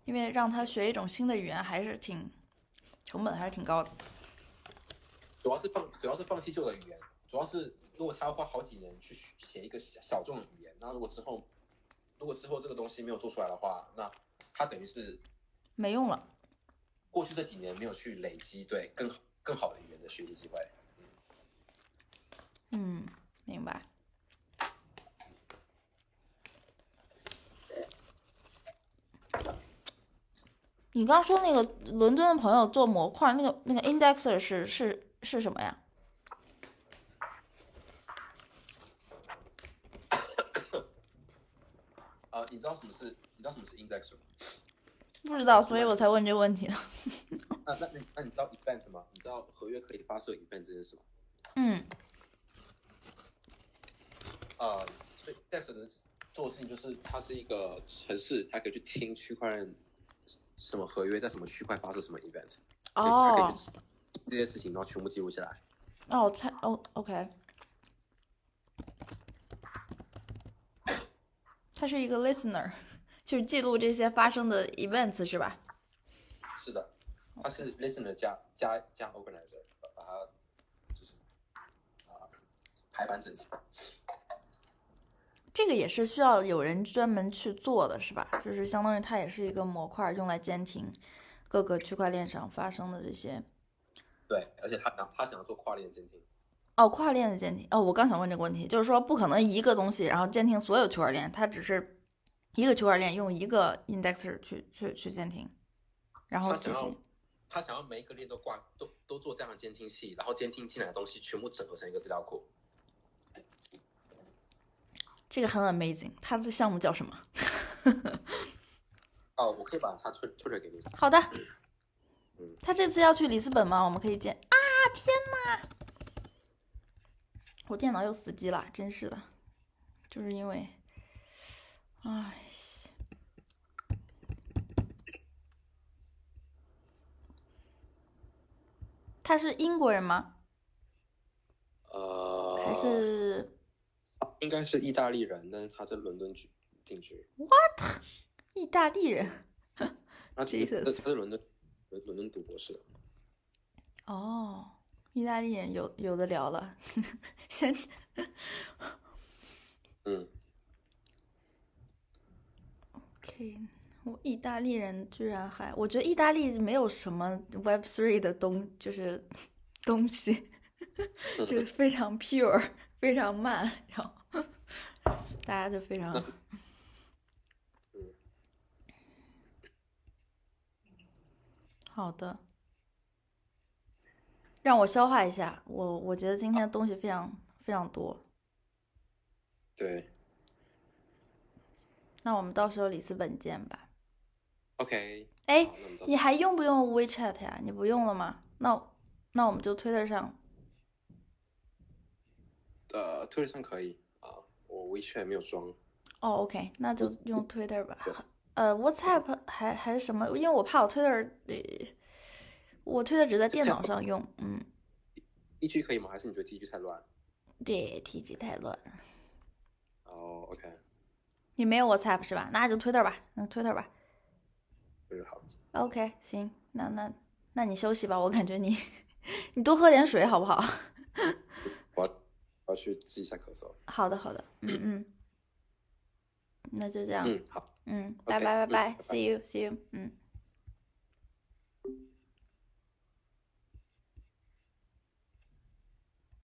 [0.06, 2.32] 因为让他学一种新的语言还是挺
[3.04, 3.92] 成本还是挺高的。
[5.42, 11.48] 主要是放主要是放弃旧的语言，主要是如果他要花好几年去写一个小小众的语言，那如果之后
[12.20, 14.10] 如果之后这个东西没有做出来的话，那
[14.54, 15.20] 他等于是
[15.76, 16.28] 没用了。
[17.10, 20.62] 过去这几年没有去累积对更好更好的语言的学习机会。
[22.70, 23.04] 嗯，
[23.46, 23.82] 明白。
[30.94, 31.64] 你刚说那个
[31.94, 35.78] 伦敦的朋友做模块，那个那个 indexer 是是是什么呀？
[42.30, 43.06] 啊、你知道什么是
[43.38, 44.20] 你知道什么是 index 吗？
[45.24, 46.74] 不知道，所以我才问这个问题的。
[47.66, 49.04] 那那那那你知道 event 吗？
[49.14, 51.02] 你知道合约可以发射 event 这件事吗？
[51.56, 51.84] 嗯
[54.58, 54.86] 呃，
[55.18, 55.88] 所以 index 的
[56.34, 59.76] 做的事情就是它是一个城市，它可以去听区块链
[60.62, 62.58] 什么合约在什么区块发生什么 event，
[62.94, 63.52] 哦
[64.28, 65.60] 这些事情，然后全部记录下来。
[66.10, 67.28] 哦，他哦，OK，
[71.74, 72.72] 他是一个 listener，
[73.26, 75.58] 就是记录这些发生的 events 是吧？
[76.64, 76.88] 是的，
[77.42, 80.28] 它是 listener 加加加 organizer，把把它
[80.94, 81.14] 就是
[82.08, 82.30] 啊、
[82.92, 83.48] 排版整齐。
[85.54, 88.40] 这个也是需要有人专门去做的，是吧？
[88.44, 90.90] 就是相当于它也是一个模块，用来监听
[91.50, 93.44] 各个区块链上发生的这些
[94.28, 96.22] 对，而且他想他想要做跨链监听。
[96.78, 97.68] 哦，跨链的监听。
[97.70, 102.00] 哦，我刚想问这个问题，就是说不可能一个东西然后监听所有区块链，它只是
[102.56, 105.50] 一个区块链用一个 indexer 去去去监听，
[106.28, 106.96] 然后这些他想要
[107.50, 112.48] 他想要每一个链都挂都都做这样的监听器，然后监听进来的东西全部整合成一个资料库。
[115.32, 116.12] 这个很 amazing。
[116.22, 117.18] 他的项目叫什么？
[119.38, 120.82] 哦，我可以把他推推给你。
[120.94, 121.18] 好的
[122.38, 123.82] 嗯，他这次要去里斯本吗？
[123.82, 124.56] 我们可以见啊！
[124.94, 125.62] 天哪，
[127.70, 129.22] 我电脑又死机了，真是的，
[130.10, 130.68] 就是因为，
[132.04, 132.34] 哎，
[139.24, 140.36] 他是英国人吗？
[141.94, 143.58] 呃，还是
[144.40, 146.50] 应该是意大利人，但是他在伦敦居
[146.84, 147.16] 定居。
[147.38, 148.02] What？
[148.54, 149.30] 意大利人？
[150.36, 151.40] 他其实 Jesus 他在伦敦
[151.90, 152.80] 伦敦读博士的。
[154.08, 154.66] 哦，
[155.14, 156.76] 意大利人有有的聊了，
[157.50, 157.74] 先
[160.06, 160.28] 嗯
[162.94, 163.58] ，OK，
[164.04, 169.24] 我意大利人居然还，我觉得意大利没有什么 Web Three 的东，就是
[169.86, 170.50] 东西，
[171.38, 174.12] 就是非常 pure，非常慢，然后
[175.44, 176.14] 大家就非常，
[181.90, 182.38] 好的，
[184.62, 188.22] 让我消化一下，我我觉得今天东西非常非常多，
[189.76, 190.08] 对
[192.22, 193.90] 那我们到时候里斯本见吧。
[194.78, 195.28] ，OK。
[195.48, 195.68] 哎
[196.06, 197.60] 你还用不用 WeChat 呀？
[197.64, 198.44] 你不用了吗？
[198.60, 198.80] 那
[199.32, 200.38] 那我们就 Twitter 上
[202.94, 204.30] 呃，Twitter 上可以啊，
[204.68, 205.64] 我 WeChat 没有装。
[206.20, 207.98] 哦，OK，那就用 Twitter 吧。
[208.54, 210.28] 呃，WhatsApp 还还是什么？
[210.38, 211.56] 因为我怕我 Twitter，呃，
[212.84, 214.24] 我 Twitter 只在电脑上用。
[214.38, 214.60] 嗯
[215.60, 216.10] ，DG 可以吗？
[216.12, 217.02] 还是你觉得 T G 太乱？
[217.66, 218.78] 对，T G 太乱。
[220.06, 220.70] 哦，OK，
[221.56, 222.50] 你没有 WhatsApp 是吧？
[222.52, 223.90] 那就 Twitter 吧，嗯，Twitter 吧。
[225.10, 225.42] 这个好。
[225.72, 227.12] OK，行，那那
[227.54, 228.76] 那你休息吧，我感觉你
[229.56, 230.62] 你多喝点水好不好？
[232.72, 233.70] 我要去治一下咳嗽。
[233.88, 235.06] 好的，好的，嗯嗯，
[236.72, 237.68] 那就这样，嗯，好。
[237.86, 240.12] 嗯，拜拜拜拜嗯拜拜，See you，See you，嗯。